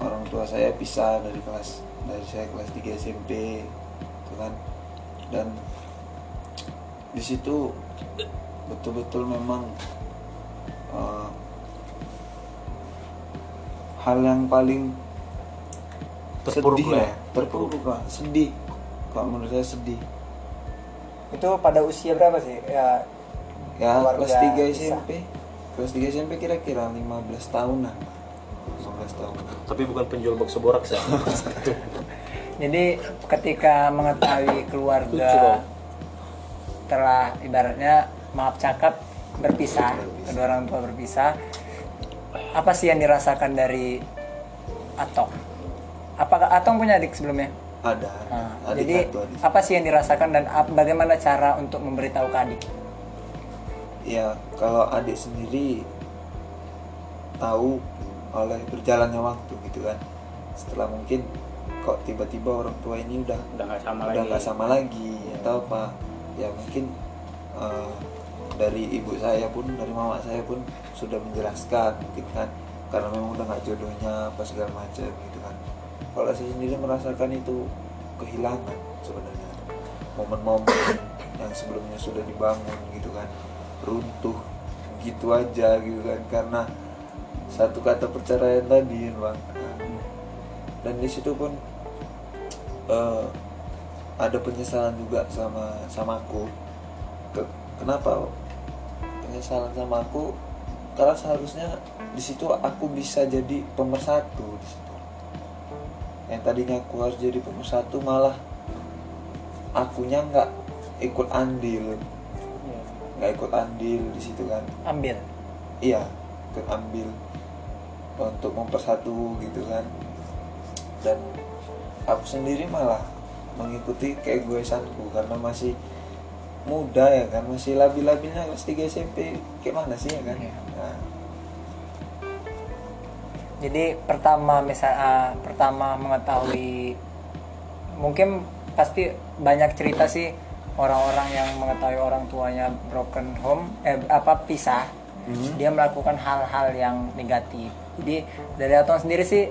orang 0.00 0.24
tua 0.32 0.48
saya 0.48 0.72
pisah 0.72 1.20
dari 1.20 1.44
kelas 1.44 1.84
dari 2.08 2.24
saya 2.24 2.48
kelas 2.48 2.72
3 2.72 2.88
SMP 2.96 3.60
gitu 3.68 4.32
kan. 4.40 4.52
Dan 5.28 5.52
di 7.12 7.20
situ 7.20 7.68
betul-betul 8.72 9.28
memang 9.28 9.68
eh, 10.94 11.28
hal 14.04 14.18
yang 14.20 14.46
paling 14.46 14.92
Terpuruk 16.44 16.76
sedih 16.76 16.88
lah 16.92 17.00
lah 17.00 17.08
ya. 17.08 17.14
terpuruk 17.32 17.84
lah. 17.88 18.00
Sedih. 18.04 18.50
Kalau 19.16 19.26
menurut 19.32 19.48
saya 19.48 19.64
sedih. 19.64 19.96
Itu 21.32 21.56
pada 21.58 21.80
usia 21.80 22.12
berapa 22.12 22.36
sih? 22.38 22.60
Ya 22.68 23.00
ya 23.80 24.04
kelas 24.04 24.34
3 24.38 24.54
pisah. 24.54 25.00
SMP 25.00 25.10
kelas 25.74 25.90
3 25.96 26.12
SMP 26.12 26.32
kira-kira 26.36 26.92
15 26.92 27.00
tahunan. 27.48 27.96
15 28.84 29.20
tahun. 29.20 29.36
Tapi 29.64 29.82
bukan 29.88 30.04
penjual 30.04 30.36
bakso 30.36 30.60
borak 30.60 30.84
sih 30.84 31.00
Jadi 32.62 33.02
ketika 33.26 33.90
mengetahui 33.90 34.68
keluarga 34.70 35.64
telah 36.86 37.34
ibaratnya 37.42 38.06
maaf 38.36 38.60
cakap 38.60 39.00
berpisah, 39.36 39.94
kedua 40.24 40.44
orang 40.44 40.64
tua 40.64 40.80
berpisah, 40.80 41.34
apa 42.52 42.72
sih 42.72 42.88
yang 42.88 42.98
dirasakan 42.98 43.52
dari 43.52 43.98
Atong? 44.94 45.30
Apakah 46.14 46.48
Atong 46.48 46.78
punya 46.78 46.96
adik 46.96 47.12
sebelumnya? 47.12 47.50
ada 47.80 48.08
Nah, 48.26 48.48
adik 48.64 48.80
jadi 48.80 48.96
satu 49.04 49.18
adik 49.20 49.36
apa 49.42 49.58
sih 49.60 49.72
yang 49.74 49.84
dirasakan 49.84 50.28
dan 50.30 50.44
ap- 50.46 50.72
bagaimana 50.72 51.14
cara 51.14 51.52
untuk 51.54 51.80
memberitahu 51.80 52.28
ke 52.28 52.38
adik? 52.38 52.62
ya 54.04 54.32
kalau 54.54 54.84
adik 54.86 55.16
sendiri 55.16 55.80
tahu 57.34 57.80
oleh 58.30 58.60
berjalannya 58.68 59.16
waktu 59.16 59.52
gitu 59.64 59.80
kan 59.80 59.96
setelah 60.52 60.86
mungkin 60.86 61.24
kok 61.80 62.00
tiba-tiba 62.02 62.64
orang 62.64 62.76
tua 62.80 62.96
ini 62.96 63.20
udah 63.20 63.40
Udah 63.52 63.64
nggak 63.66 63.80
sama 63.80 64.00
udah 64.02 64.12
lagi. 64.12 64.28
nggak 64.28 64.42
sama 64.42 64.64
lagi 64.66 65.12
atau 65.40 65.54
apa 65.60 65.82
ya 66.36 66.48
mungkin 66.50 66.84
eh, 67.54 67.92
dari 68.54 68.86
ibu 68.94 69.18
saya 69.18 69.50
pun 69.50 69.66
dari 69.74 69.90
mama 69.90 70.22
saya 70.22 70.40
pun 70.46 70.62
sudah 70.94 71.18
menjelaskan 71.18 71.98
mungkin 72.00 72.26
kan. 72.34 72.48
Karena 72.92 73.10
memang 73.10 73.34
udah 73.34 73.44
nggak 73.50 73.62
jodohnya 73.66 74.30
apa 74.30 74.42
segala 74.46 74.70
macam 74.70 75.10
gitu 75.10 75.38
kan. 75.42 75.54
Kalau 76.14 76.30
saya 76.30 76.48
sendiri 76.54 76.78
merasakan 76.78 77.30
itu 77.34 77.66
kehilangan 78.22 78.78
sebenarnya. 79.02 79.50
Momen-momen 80.14 80.94
yang 81.42 81.50
sebelumnya 81.50 81.98
sudah 81.98 82.22
dibangun 82.22 82.78
gitu 82.94 83.10
kan. 83.10 83.26
Runtuh 83.82 84.38
gitu 85.02 85.26
aja 85.34 85.82
gitu 85.82 86.00
kan. 86.06 86.20
Karena 86.30 86.60
satu 87.50 87.82
kata 87.82 88.06
perceraian 88.06 88.62
tadi 88.70 89.10
bang. 89.10 89.38
Dan 90.86 90.94
di 91.02 91.08
situ 91.10 91.34
pun 91.34 91.50
eh, 92.86 93.26
ada 94.14 94.38
penyesalan 94.38 94.94
juga 94.94 95.26
sama 95.34 95.74
sama 95.90 96.22
aku. 96.22 96.46
Ke- 97.34 97.50
kenapa 97.82 98.30
penyesalan 99.34 99.74
sama 99.74 99.98
aku 99.98 100.30
karena 100.94 101.10
seharusnya 101.18 101.66
di 102.14 102.22
situ 102.22 102.46
aku 102.46 102.86
bisa 102.86 103.26
jadi 103.26 103.66
pemersatu 103.74 104.46
di 104.62 104.66
situ. 104.70 104.94
Yang 106.30 106.42
tadinya 106.46 106.78
aku 106.78 107.02
harus 107.02 107.18
jadi 107.18 107.42
pemersatu 107.42 107.98
malah 107.98 108.38
akunya 109.74 110.22
nggak 110.22 110.54
ikut 111.02 111.26
andil. 111.34 111.98
Nggak 113.18 113.30
ikut 113.34 113.50
andil 113.50 114.06
di 114.14 114.20
situ 114.22 114.46
kan. 114.46 114.62
Ambil. 114.86 115.18
iya 115.82 116.06
ikut 116.54 116.70
ambil 116.70 117.10
untuk 118.14 118.54
mempersatu 118.54 119.34
gitu 119.42 119.66
kan. 119.66 119.82
Dan 121.02 121.18
aku 122.06 122.22
sendiri 122.22 122.70
malah 122.70 123.02
mengikuti 123.58 124.14
keegoisanku 124.22 125.10
karena 125.10 125.34
masih 125.34 125.74
muda 126.64 127.12
ya 127.12 127.28
kan 127.28 127.44
masih 127.44 127.76
labil-labilnya 127.76 128.48
kelas 128.48 128.64
3 128.64 128.88
SMP 128.88 129.36
kayak 129.60 129.74
mana 129.76 129.94
sih 129.96 130.10
ya 130.12 130.22
kan? 130.24 130.36
Iya. 130.40 130.54
Nah, 130.76 130.96
Jadi 133.64 133.96
pertama 134.04 134.60
misal 134.60 134.92
ah, 134.92 135.32
pertama 135.40 135.96
mengetahui 135.96 136.92
mungkin 137.96 138.44
pasti 138.76 139.08
banyak 139.40 139.72
cerita 139.72 140.04
sih 140.04 140.36
orang-orang 140.76 141.28
yang 141.32 141.48
mengetahui 141.56 141.96
orang 141.96 142.28
tuanya 142.28 142.68
broken 142.92 143.32
home 143.40 143.72
eh 143.86 143.96
apa 144.10 144.44
pisah. 144.44 144.84
Hmm. 145.24 145.56
dia 145.56 145.72
melakukan 145.72 146.20
hal-hal 146.20 146.76
yang 146.76 147.08
negatif. 147.16 147.72
Jadi 147.96 148.28
dari 148.60 148.76
Atong 148.76 149.00
sendiri 149.00 149.24
sih 149.24 149.48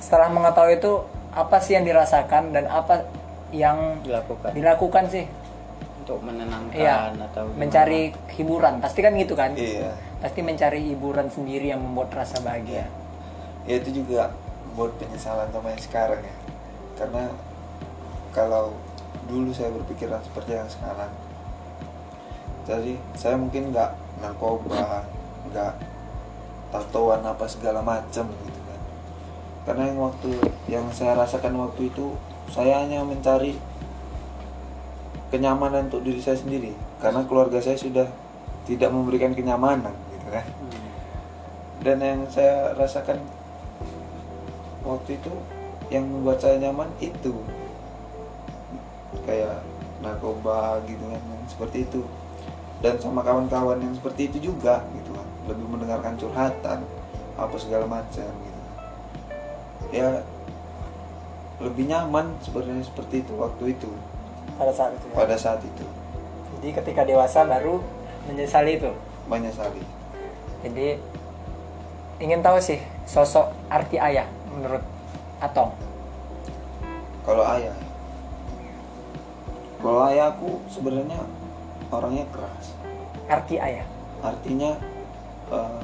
setelah 0.00 0.32
mengetahui 0.32 0.80
itu 0.80 1.04
apa 1.28 1.60
sih 1.60 1.76
yang 1.76 1.84
dirasakan 1.84 2.56
dan 2.56 2.64
apa 2.72 3.04
yang 3.52 4.00
dilakukan. 4.00 4.56
dilakukan 4.56 5.04
sih 5.12 5.28
untuk 6.04 6.20
menenangkan 6.20 6.76
Iya, 6.76 7.16
atau 7.16 7.48
gimana? 7.48 7.60
mencari 7.64 8.00
hiburan. 8.36 8.74
Pasti 8.84 9.00
kan 9.00 9.16
gitu 9.16 9.32
kan? 9.32 9.56
Iya. 9.56 9.96
pasti 10.20 10.40
mencari 10.40 10.80
hiburan 10.88 11.28
sendiri 11.28 11.68
yang 11.68 11.80
membuat 11.84 12.12
rasa 12.12 12.40
bahagia. 12.40 12.88
Ya 13.68 13.74
itu 13.76 14.04
juga 14.04 14.32
buat 14.72 14.92
penyesalan 14.96 15.52
sama 15.52 15.68
yang 15.72 15.80
sekarang 15.84 16.20
ya. 16.20 16.36
Karena 16.96 17.28
kalau 18.32 18.72
dulu 19.28 19.52
saya 19.52 19.68
berpikiran 19.72 20.20
seperti 20.20 20.52
yang 20.52 20.68
sekarang 20.68 21.08
jadi 22.64 22.96
saya 23.16 23.36
mungkin 23.36 23.72
nggak 23.72 23.92
narkoba 24.24 25.04
nggak 25.52 25.72
tatoan 26.72 27.20
apa 27.20 27.44
segala 27.44 27.84
macam 27.84 28.24
gitu 28.24 28.60
kan. 28.64 28.80
Karena 29.68 29.82
yang 29.92 30.00
waktu 30.00 30.30
yang 30.68 30.84
saya 30.92 31.12
rasakan 31.16 31.60
waktu 31.60 31.92
itu 31.92 32.16
saya 32.48 32.80
hanya 32.84 33.04
mencari 33.04 33.60
kenyamanan 35.28 35.88
untuk 35.88 36.04
diri 36.04 36.20
saya 36.20 36.36
sendiri. 36.36 36.72
Karena 37.00 37.24
keluarga 37.24 37.60
saya 37.60 37.78
sudah 37.78 38.08
tidak 38.64 38.90
memberikan 38.90 39.32
kenyamanan 39.36 39.92
gitu 40.16 40.28
kan. 40.32 40.46
Hmm. 40.46 40.82
dan 41.84 42.00
yang 42.00 42.24
saya 42.32 42.72
rasakan 42.80 43.20
waktu 44.80 45.20
itu 45.20 45.32
yang 45.92 46.08
membuat 46.08 46.40
saya 46.40 46.56
nyaman 46.56 46.88
itu. 47.00 47.36
Kayak 49.28 49.60
narkoba 50.00 50.80
gitu 50.88 51.04
kan 51.08 51.20
yang 51.20 51.44
seperti 51.48 51.84
itu. 51.84 52.02
Dan 52.80 53.00
sama 53.00 53.24
kawan-kawan 53.24 53.80
yang 53.80 53.92
seperti 53.96 54.32
itu 54.32 54.52
juga 54.52 54.84
gitu 54.96 55.12
kan. 55.12 55.28
Lebih 55.48 55.66
mendengarkan 55.68 56.16
curhatan 56.16 56.84
apa 57.36 57.56
segala 57.60 57.84
macam 57.84 58.28
gitu 58.32 58.60
kan. 58.64 58.76
Ya 59.92 60.08
lebih 61.62 61.86
nyaman 61.86 62.34
sebenarnya 62.42 62.82
seperti 62.82 63.22
itu 63.22 63.32
waktu 63.38 63.78
itu 63.78 63.90
pada 64.54 64.72
saat 64.72 64.92
itu 64.94 65.06
ya. 65.10 65.14
pada 65.14 65.36
saat 65.36 65.60
itu. 65.62 65.84
Jadi 66.58 66.68
ketika 66.80 67.02
dewasa 67.04 67.44
baru 67.44 67.82
menyesali 68.30 68.78
itu. 68.80 68.90
Menyesali. 69.26 69.82
Jadi 70.64 70.96
ingin 72.22 72.40
tahu 72.40 72.62
sih 72.62 72.78
sosok 73.04 73.50
arti 73.66 73.98
ayah 73.98 74.26
menurut 74.46 74.82
Atong 75.42 75.74
kalau 77.26 77.42
ayah 77.52 77.74
kalau 79.82 80.00
ayah 80.08 80.32
aku 80.32 80.64
sebenarnya 80.72 81.20
orangnya 81.92 82.24
keras. 82.32 82.72
Arti 83.28 83.60
ayah? 83.60 83.84
Artinya 84.24 84.80
eh, 85.52 85.80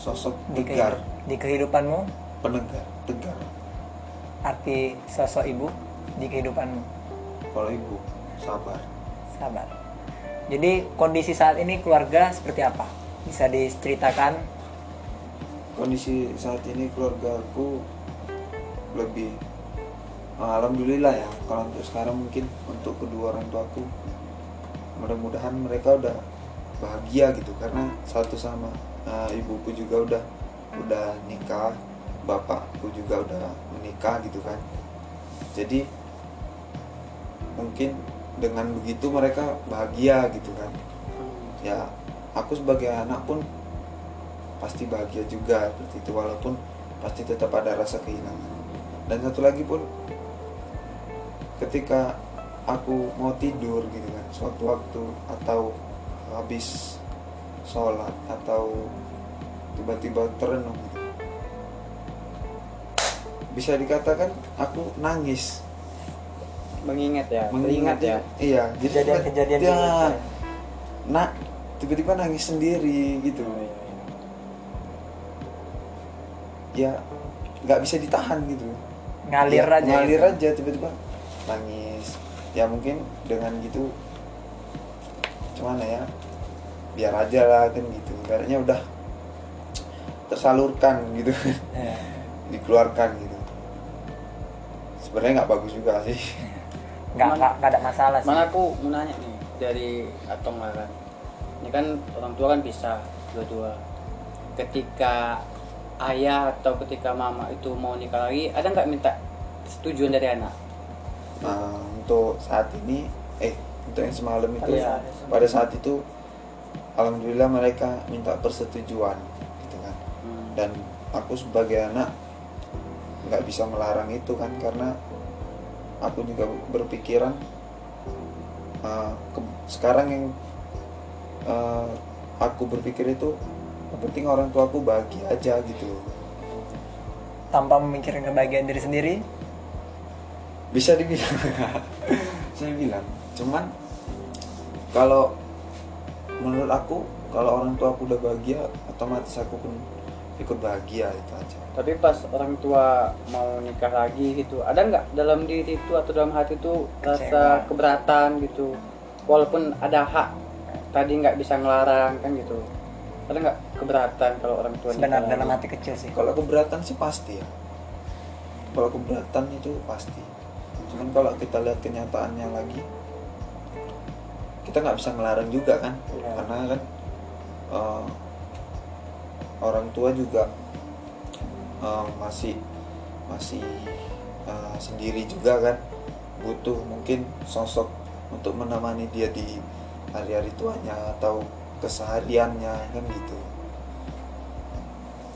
sosok 0.00 0.32
di, 0.56 0.64
tegar. 0.64 0.96
di 1.28 1.36
kehidupanmu? 1.36 2.08
Penegar 2.40 2.84
tegar. 3.04 3.36
Arti 4.40 4.96
sosok 5.12 5.44
ibu 5.44 5.68
di 6.16 6.24
kehidupanmu 6.32 6.93
kalau 7.54 7.70
ibu 7.70 7.96
sabar. 8.42 8.82
Sabar. 9.38 9.66
Jadi 10.50 10.84
kondisi 10.98 11.32
saat 11.32 11.56
ini 11.56 11.80
keluarga 11.80 12.28
seperti 12.34 12.60
apa? 12.60 12.84
Bisa 13.24 13.48
diceritakan? 13.48 14.36
Kondisi 15.78 16.28
saat 16.36 16.60
ini 16.68 16.92
keluarga 16.92 17.40
aku 17.40 17.80
lebih 18.98 19.32
eh, 20.36 20.52
alhamdulillah 20.60 21.14
ya. 21.16 21.28
Kalau 21.48 21.70
untuk 21.70 21.86
sekarang 21.86 22.20
mungkin 22.20 22.44
untuk 22.68 22.98
kedua 23.00 23.32
orang 23.32 23.46
tuaku 23.48 23.86
mudah-mudahan 25.00 25.54
mereka 25.56 25.96
udah 25.96 26.16
bahagia 26.82 27.32
gitu. 27.32 27.56
Karena 27.56 27.88
satu 28.04 28.36
sama 28.36 28.68
eh, 29.08 29.40
ibuku 29.40 29.72
juga 29.72 30.04
udah 30.04 30.22
udah 30.84 31.16
nikah 31.30 31.72
bapakku 32.28 32.92
juga 32.92 33.24
udah 33.24 33.48
menikah 33.78 34.20
gitu 34.20 34.44
kan. 34.44 34.60
Jadi 35.56 36.03
mungkin 37.54 37.94
dengan 38.38 38.70
begitu 38.82 39.10
mereka 39.10 39.58
bahagia 39.70 40.28
gitu 40.34 40.50
kan. 40.58 40.70
Ya 41.62 41.88
aku 42.34 42.58
sebagai 42.58 42.90
anak 42.90 43.24
pun 43.24 43.40
pasti 44.58 44.86
bahagia 44.86 45.22
juga 45.30 45.70
seperti 45.70 45.96
itu 46.02 46.10
walaupun 46.12 46.54
pasti 47.00 47.22
tetap 47.24 47.50
ada 47.54 47.78
rasa 47.78 47.98
kehilangan. 48.02 48.52
Dan 49.06 49.20
satu 49.22 49.40
lagi 49.44 49.62
pun 49.62 49.84
ketika 51.62 52.18
aku 52.64 53.12
mau 53.20 53.36
tidur 53.36 53.84
gitu 53.92 54.08
kan 54.08 54.26
sewaktu-waktu 54.32 55.02
atau 55.28 55.70
habis 56.32 56.96
sholat 57.68 58.12
atau 58.26 58.88
tiba-tiba 59.76 60.28
terenung 60.40 60.76
gitu 60.90 61.00
bisa 63.54 63.78
dikatakan 63.78 64.34
aku 64.58 64.90
nangis 64.98 65.63
mengingat 66.84 67.26
ya 67.32 67.44
mengingat 67.48 67.96
teringat 67.96 67.98
ya. 68.00 68.18
iya 68.38 68.64
jadi 68.76 68.92
Kejadian-kejadian 69.00 69.60
ya, 69.60 70.12
nak 71.04 71.28
tiba-tiba 71.76 72.12
nangis 72.14 72.44
sendiri 72.48 73.20
gitu. 73.20 73.44
Oh, 73.44 73.56
iya, 73.56 73.72
iya. 73.84 74.04
ya 76.74 76.92
nggak 77.64 77.80
bisa 77.84 77.96
ditahan 77.96 78.44
gitu. 78.46 78.64
Ngalir 79.28 79.64
Ya, 79.64 79.76
aja 79.80 79.90
ngalir 80.00 80.20
gitu. 80.20 80.28
aja 80.30 80.48
tiba-tiba 80.56 80.88
nangis. 81.44 82.06
Ya 82.54 82.64
mungkin 82.68 83.02
dengan 83.26 83.52
gitu 83.60 83.90
cuman 85.54 85.78
ya 85.78 86.02
biar 86.94 87.14
aja 87.14 87.40
lah 87.46 87.64
kan 87.72 87.84
gitu. 87.84 88.12
Ibaratnya 88.24 88.58
udah 88.60 88.80
tersalurkan 90.28 91.04
gitu. 91.16 91.32
Ya. 91.72 91.96
dikeluarkan 92.52 93.08
gitu. 93.18 93.36
Sebenarnya 95.02 95.42
nggak 95.42 95.50
bagus 95.50 95.72
juga 95.72 96.00
sih 96.04 96.16
nggak 97.14 97.52
nggak 97.62 97.70
ada 97.70 97.80
masalah 97.80 98.18
sih. 98.20 98.28
mana 98.28 98.50
aku 98.50 98.74
mau 98.82 98.90
nanya 98.90 99.14
nih 99.14 99.34
dari 99.62 99.90
Atong 100.26 100.58
lah 100.58 100.74
kan. 100.74 100.90
Ini 101.62 101.70
kan 101.70 101.86
orang 102.18 102.32
tua 102.34 102.46
kan 102.52 102.60
bisa 102.60 102.98
dua-dua. 103.32 103.72
Ketika 104.58 105.38
ayah 106.10 106.50
atau 106.50 106.74
ketika 106.82 107.14
mama 107.14 107.46
itu 107.54 107.70
mau 107.74 107.94
nikah 107.94 108.26
lagi 108.26 108.50
ada 108.50 108.66
nggak 108.66 108.88
minta 108.90 109.14
setujuan 109.66 110.10
dari 110.10 110.26
anak? 110.34 110.50
Nah 111.42 111.78
untuk 112.02 112.36
saat 112.42 112.66
ini 112.84 113.06
eh 113.38 113.54
untuk 113.86 114.02
yang 114.02 114.14
semalam 114.14 114.50
itu 114.50 114.74
Iya. 114.74 114.98
pada 115.30 115.46
saat 115.46 115.70
itu 115.70 116.02
alhamdulillah 116.94 117.46
mereka 117.50 118.02
minta 118.10 118.34
persetujuan 118.38 119.18
gitu 119.66 119.76
kan. 119.82 119.94
Hmm. 120.26 120.46
dan 120.58 120.70
aku 121.14 121.34
sebagai 121.38 121.78
anak 121.90 122.10
nggak 123.30 123.42
bisa 123.46 123.64
melarang 123.66 124.10
itu 124.10 124.34
kan 124.36 124.50
karena 124.60 124.94
aku 126.04 126.20
juga 126.28 126.44
berpikiran 126.68 127.32
uh, 128.84 129.12
ke- 129.32 129.56
sekarang 129.72 130.06
yang 130.12 130.24
uh, 131.48 131.88
aku 132.38 132.68
berpikir 132.68 133.16
itu 133.16 133.32
yang 133.88 134.00
penting 134.04 134.24
orang 134.28 134.52
tua 134.52 134.68
aku 134.68 134.84
bahagia 134.84 135.24
aja 135.32 135.64
gitu. 135.64 135.88
Tanpa 137.48 137.78
memikirkan 137.78 138.26
kebahagiaan 138.26 138.66
diri 138.66 138.80
sendiri? 138.82 139.14
Bisa 140.74 140.98
dibilang. 140.98 141.38
Saya 142.58 142.74
bilang 142.74 143.02
cuman 143.34 143.66
kalau 144.94 145.34
menurut 146.38 146.70
aku 146.70 147.02
kalau 147.34 147.62
orang 147.62 147.74
tua 147.74 147.90
aku 147.90 148.06
udah 148.06 148.18
bahagia 148.22 148.62
otomatis 148.86 149.34
aku 149.42 149.58
pun 149.58 149.74
ikut 150.44 150.58
bahagia 150.60 151.08
itu 151.10 151.32
aja. 151.34 151.58
Tapi 151.74 151.98
pas 151.98 152.14
orang 152.30 152.54
tua 152.60 153.10
mau 153.32 153.58
nikah 153.58 153.90
lagi 153.90 154.44
gitu 154.44 154.62
ada 154.62 154.84
nggak 154.84 155.04
dalam 155.16 155.48
diri 155.48 155.74
itu 155.74 155.92
atau 155.96 156.12
dalam 156.14 156.30
hati 156.36 156.54
itu 156.60 156.86
rasa 157.00 157.64
keberatan 157.66 158.44
gitu? 158.44 158.76
Walaupun 159.24 159.74
ada 159.80 160.04
hak 160.04 160.28
tadi 160.92 161.12
nggak 161.18 161.40
bisa 161.40 161.56
ngelarang 161.58 162.20
kan 162.20 162.30
gitu. 162.36 162.60
Ada 163.26 163.38
nggak 163.40 163.58
keberatan 163.80 164.32
kalau 164.38 164.54
orang 164.60 164.74
tua 164.78 164.92
nikah 164.92 165.08
sebenarnya 165.08 165.32
dalam 165.32 165.48
lagi? 165.48 165.54
hati 165.56 165.66
kecil 165.72 165.94
sih. 165.96 166.10
Kalau 166.12 166.32
keberatan 166.36 166.80
sih 166.84 166.96
pasti 167.00 167.40
ya. 167.40 167.46
Kalau 168.76 168.88
keberatan 168.92 169.44
itu 169.56 169.70
pasti. 169.88 170.22
Cuman 170.92 171.08
kalau 171.10 171.32
kita 171.40 171.58
lihat 171.64 171.80
kenyataannya 171.82 172.48
lagi 172.52 172.82
kita 174.64 174.80
nggak 174.80 174.96
bisa 174.98 175.10
ngelarang 175.14 175.48
juga 175.52 175.74
kan? 175.78 175.94
Iya. 176.10 176.30
karena 176.40 176.56
kan 176.72 176.80
eh, 177.70 178.04
orang 179.64 179.88
tua 179.96 180.12
juga 180.12 180.52
eh, 181.80 182.06
masih 182.20 182.54
masih 183.32 183.64
eh, 184.44 184.76
sendiri 184.76 185.24
juga 185.24 185.56
kan. 185.58 185.76
Butuh 186.44 186.76
mungkin 186.84 187.24
sosok 187.48 187.88
untuk 188.28 188.52
menemani 188.52 189.08
dia 189.08 189.32
di 189.32 189.56
hari-hari 190.12 190.52
tuanya 190.60 191.16
atau 191.16 191.40
kesehariannya 191.80 192.74
kan 192.92 193.04
gitu. 193.08 193.38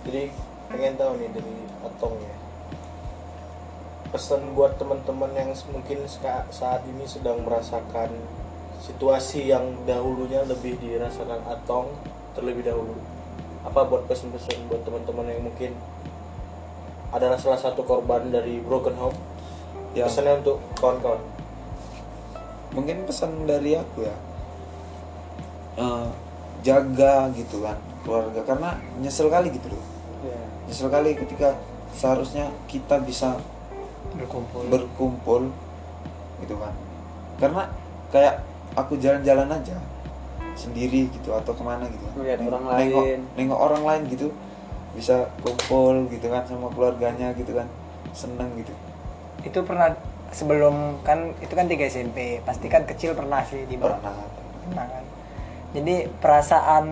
Jadi 0.05 0.23
pengen 0.69 0.95
tahu 1.01 1.13
nih 1.17 1.31
dari 1.33 1.55
Atong 1.81 2.17
ya. 2.21 2.37
Pesan 4.09 4.57
buat 4.57 4.77
teman-teman 4.81 5.33
yang 5.37 5.53
mungkin 5.73 6.05
saat 6.49 6.81
ini 6.89 7.05
sedang 7.05 7.45
merasakan 7.45 8.13
situasi 8.81 9.53
yang 9.53 9.85
dahulunya 9.85 10.45
lebih 10.49 10.81
dirasakan 10.81 11.45
Atong 11.45 11.93
terlebih 12.37 12.69
dahulu 12.69 12.97
apa 13.67 13.81
buat 13.87 14.07
pesan-pesan 14.07 14.71
buat 14.71 14.83
teman-teman 14.87 15.27
yang 15.31 15.43
mungkin 15.43 15.73
adalah 17.11 17.41
salah 17.41 17.59
satu 17.59 17.83
korban 17.83 18.29
dari 18.29 18.61
broken 18.61 18.95
home? 18.95 19.19
Ya. 19.97 20.05
pesannya 20.07 20.45
untuk 20.45 20.61
kawan-kawan. 20.77 21.19
Mungkin 22.77 23.09
pesan 23.09 23.49
dari 23.49 23.75
aku 23.75 24.05
ya. 24.05 24.17
Eh, 25.79 26.09
jaga 26.63 27.31
gitu 27.39 27.63
kan 27.63 27.79
keluarga 28.03 28.43
karena 28.43 28.71
nyesel 28.99 29.31
kali 29.31 29.49
gitu 29.55 29.71
loh. 29.71 29.85
Ya. 30.27 30.39
nyesel 30.67 30.91
kali 30.91 31.15
ketika 31.15 31.55
seharusnya 31.95 32.51
kita 32.67 32.99
bisa 33.03 33.39
berkumpul. 34.15 34.63
berkumpul 34.69 35.43
gitu 36.45 36.55
kan. 36.59 36.75
Karena 37.39 37.63
kayak 38.11 38.43
aku 38.75 38.99
jalan-jalan 38.99 39.49
aja 39.51 39.79
sendiri 40.55 41.11
gitu 41.13 41.35
atau 41.35 41.53
ke 41.53 41.63
mana 41.65 41.85
gitu. 41.89 42.05
Kan. 42.09 42.15
Neng- 42.25 42.49
orang 42.49 42.65
nengok, 42.65 43.05
lain. 43.05 43.21
nengok 43.37 43.61
orang 43.61 43.83
lain 43.85 44.03
gitu 44.13 44.29
bisa 44.97 45.31
kumpul 45.45 46.11
gitu 46.11 46.27
kan 46.27 46.43
sama 46.49 46.73
keluarganya 46.73 47.35
gitu 47.37 47.53
kan 47.55 47.69
seneng 48.17 48.51
gitu. 48.57 48.73
Itu 49.45 49.63
pernah 49.63 49.95
sebelum 50.33 51.01
kan 51.05 51.33
itu 51.41 51.53
kan 51.53 51.67
3 51.71 51.89
SMP 51.89 52.43
pasti 52.45 52.67
kan 52.69 52.85
kecil 52.85 53.15
pernah 53.15 53.45
sih 53.45 53.65
di 53.69 53.77
bawah. 53.79 54.01
Pernah 54.01 54.13
pernah. 54.69 54.87
Kan. 54.89 55.05
Jadi 55.77 55.97
perasaan 56.21 56.85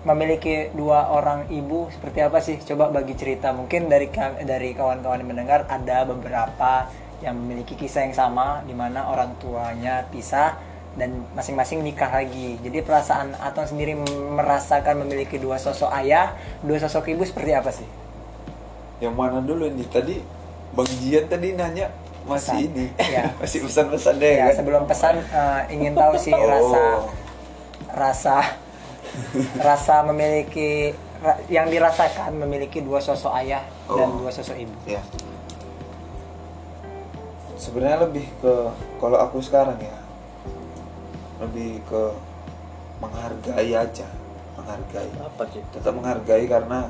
memiliki 0.00 0.72
dua 0.72 1.12
orang 1.12 1.46
ibu 1.52 1.92
seperti 1.92 2.18
apa 2.24 2.40
sih? 2.40 2.56
Coba 2.64 2.88
bagi 2.88 3.14
cerita. 3.14 3.52
Mungkin 3.52 3.92
dari 3.92 4.08
dari 4.44 4.72
kawan-kawan 4.72 5.20
yang 5.20 5.30
mendengar 5.30 5.68
ada 5.68 6.08
beberapa 6.08 6.88
yang 7.20 7.36
memiliki 7.36 7.76
kisah 7.76 8.08
yang 8.08 8.16
sama 8.16 8.64
di 8.64 8.72
mana 8.72 9.04
orang 9.12 9.36
tuanya 9.36 10.08
pisah 10.08 10.56
dan 11.00 11.24
masing-masing 11.32 11.80
nikah 11.80 12.12
lagi 12.12 12.60
jadi 12.60 12.84
perasaan 12.84 13.32
Atong 13.34 13.64
sendiri 13.66 13.96
merasakan 14.30 15.00
memiliki 15.00 15.40
dua 15.40 15.56
sosok 15.56 15.88
ayah 15.96 16.36
dua 16.60 16.76
sosok 16.76 17.08
ibu 17.08 17.24
seperti 17.24 17.50
apa 17.50 17.72
sih 17.72 17.88
yang 19.00 19.16
mana 19.16 19.40
dulu 19.40 19.64
nih 19.66 19.88
tadi 19.88 20.20
bang 20.70 20.90
Jian 21.00 21.24
tadi 21.24 21.48
nanya 21.52 21.88
masih 22.20 22.52
Pesan. 22.52 22.66
ini 22.68 22.86
Ya. 23.08 23.32
masih 23.40 23.64
pesan-pesan 23.64 24.14
deh 24.20 24.34
ya 24.36 24.44
kan 24.46 24.54
sebelum 24.54 24.82
pesan 24.84 25.14
eh, 25.18 25.60
ingin 25.72 25.96
tahu 25.96 26.14
sih 26.14 26.30
Oh. 26.30 26.44
rasa 26.44 26.84
rasa 27.90 28.36
rasa 29.56 29.94
memiliki 30.04 30.92
ra- 31.18 31.40
yang 31.48 31.66
dirasakan 31.66 32.36
memiliki 32.36 32.78
dua 32.78 33.00
sosok 33.00 33.32
ayah 33.34 33.64
dan 33.88 34.06
Oh. 34.06 34.20
dua 34.20 34.30
sosok 34.30 34.54
ibu 34.54 34.76
ya 34.84 35.00
sebenarnya 37.56 37.98
lebih 38.00 38.24
ke 38.38 38.52
kalau 38.96 39.18
aku 39.18 39.40
sekarang 39.40 39.76
ya 39.76 39.92
lebih 41.40 41.80
ke 41.88 42.02
menghargai 43.00 43.72
aja 43.72 44.08
menghargai. 44.60 45.10
Apa 45.16 45.42
sih 45.48 45.62
tetap 45.72 45.92
menghargai 45.96 46.44
karena 46.44 46.86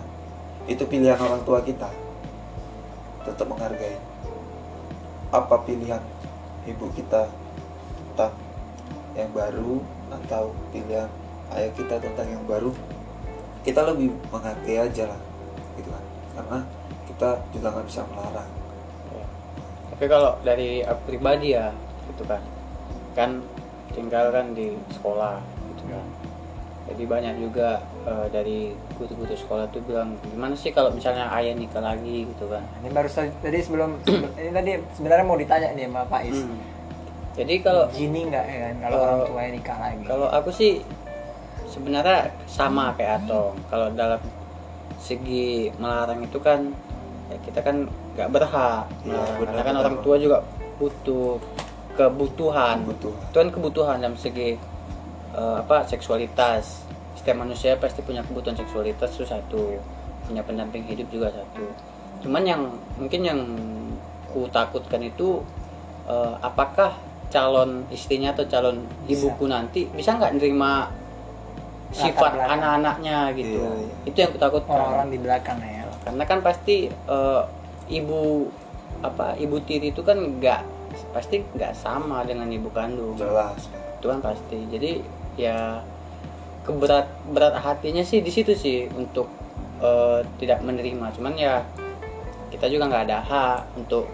itu 0.67 0.83
pilihan 0.85 1.17
orang 1.17 1.43
tua 1.47 1.63
kita. 1.63 1.89
Tetap 3.25 3.47
menghargai. 3.47 3.97
Apa 5.31 5.63
pilihan 5.63 6.03
ibu 6.67 6.91
kita 6.93 7.31
tentang 8.13 8.35
yang 9.15 9.31
baru 9.31 9.79
atau 10.11 10.51
pilihan 10.75 11.07
ayah 11.55 11.71
kita 11.73 12.03
tentang 12.03 12.27
yang 12.27 12.45
baru? 12.45 12.75
Kita 13.63 13.87
lebih 13.87 14.11
menghargai 14.35 14.91
aja 14.91 15.05
lah 15.15 15.21
gitu 15.79 15.89
kan. 15.95 16.05
Karena 16.35 16.59
kita 17.07 17.31
juga 17.55 17.67
nggak 17.71 17.87
bisa 17.87 18.03
melarang. 18.11 18.51
Ya. 19.15 19.27
Tapi 19.95 20.05
kalau 20.09 20.33
dari 20.43 20.81
aku 20.83 21.01
pribadi 21.13 21.53
ya, 21.53 21.69
gitu 22.09 22.25
kan, 22.25 22.41
kan 23.13 23.31
tinggal 23.91 24.31
kan 24.31 24.53
di 24.53 24.75
sekolah, 24.91 25.39
gitu 25.71 25.85
kan. 25.89 26.07
Jadi 26.91 27.03
banyak 27.07 27.35
juga 27.39 27.79
eh, 28.03 28.27
dari 28.29 28.59
guru-guru 28.99 29.31
sekolah 29.31 29.71
tuh 29.71 29.79
bilang 29.87 30.19
gimana 30.27 30.55
sih 30.55 30.71
kalau 30.71 30.91
misalnya 30.91 31.31
ayah 31.33 31.55
nikah 31.55 31.79
lagi 31.79 32.27
gitu 32.27 32.51
kan. 32.51 32.67
ini 32.83 32.91
baru 32.91 33.07
tadi 33.41 33.59
sebelum 33.63 33.91
ini 34.35 34.51
tadi 34.51 34.71
sebenarnya 34.95 35.23
mau 35.23 35.39
ditanya 35.39 35.71
nih 35.73 35.87
sama 35.87 36.03
Pak 36.05 36.23
Is 36.27 36.43
Hmm. 36.43 36.59
Jadi 37.31 37.63
kalau 37.63 37.87
Gini 37.95 38.27
nggak 38.27 38.43
ya 38.45 38.59
kan 38.61 38.75
kalau 38.83 38.99
orang 38.99 39.19
tuanya 39.23 39.51
nikah 39.55 39.79
lagi 39.79 40.03
kalau 40.03 40.27
aku 40.29 40.51
sih 40.51 40.83
sebenarnya 41.71 42.35
sama 42.45 42.91
kayak 42.99 43.23
Atong. 43.23 43.55
Kalau 43.71 43.87
dalam 43.95 44.19
segi 44.99 45.71
melarang 45.79 46.21
itu 46.21 46.37
kan 46.37 46.75
ya 47.31 47.39
kita 47.41 47.63
kan 47.63 47.87
nggak 48.19 48.29
berhak 48.29 48.85
Iya, 49.07 49.15
melarang. 49.15 49.37
benar, 49.39 49.47
karena 49.47 49.63
kan 49.63 49.73
benar, 49.73 49.85
orang 49.87 49.97
tua 50.03 50.17
juga 50.19 50.39
butuh 50.77 51.39
kebutuhan. 52.09 52.81
Kebutuhan. 52.89 53.21
itu 53.29 53.37
kan 53.37 53.49
kebutuhan 53.53 53.97
dalam 54.01 54.17
segi 54.17 54.57
eh, 55.37 55.57
apa 55.61 55.85
seksualitas. 55.85 56.89
Setiap 57.21 57.37
manusia 57.37 57.77
pasti 57.77 58.01
punya 58.01 58.25
kebutuhan 58.25 58.57
seksualitas 58.57 59.13
itu 59.13 59.29
satu. 59.29 59.77
Punya 60.25 60.41
pendamping 60.41 60.89
hidup 60.89 61.11
juga 61.13 61.29
satu. 61.35 61.65
Cuman 62.25 62.43
yang 62.49 62.63
mungkin 62.97 63.21
yang 63.21 63.41
ku 64.33 64.49
takutkan 64.49 65.05
itu 65.05 65.45
eh, 66.09 66.35
apakah 66.41 66.97
calon 67.31 67.87
istrinya 67.95 68.35
atau 68.35 68.49
calon 68.49 68.83
Bisa. 69.07 69.23
ibuku 69.23 69.47
nanti 69.47 69.87
bisa 69.87 70.19
nggak 70.19 70.35
nerima 70.35 70.91
sifat 71.95 72.39
anak-anaknya 72.39 73.35
gitu? 73.39 73.63
Iya, 73.63 73.71
iya. 73.87 74.09
itu 74.11 74.17
yang 74.19 74.31
kutakutkan 74.35 74.75
orang-orang 74.75 75.09
di 75.15 75.19
belakang 75.19 75.59
ya. 75.63 75.87
Karena 76.07 76.25
kan 76.27 76.39
pasti 76.41 76.89
eh, 76.89 77.43
ibu 77.91 78.47
apa 79.01 79.35
ibu 79.41 79.57
tiri 79.65 79.95
itu 79.95 80.03
kan 80.05 80.19
nggak 80.19 80.80
pasti 81.11 81.43
nggak 81.43 81.75
sama 81.75 82.23
dengan 82.27 82.47
ibu 82.51 82.71
kandung. 82.71 83.17
Jelas. 83.19 83.71
Itu 83.99 84.11
kan 84.11 84.21
pasti. 84.23 84.59
Jadi 84.71 85.03
ya 85.39 85.83
keberat 86.67 87.09
berat 87.31 87.57
hatinya 87.57 88.05
sih 88.05 88.21
di 88.21 88.31
situ 88.31 88.53
sih 88.55 88.87
untuk 88.93 89.27
eh, 89.83 90.21
tidak 90.39 90.63
menerima. 90.63 91.11
Cuman 91.17 91.35
ya 91.35 91.65
kita 92.51 92.67
juga 92.67 92.91
nggak 92.91 93.05
ada 93.11 93.19
hak 93.23 93.59
untuk 93.79 94.07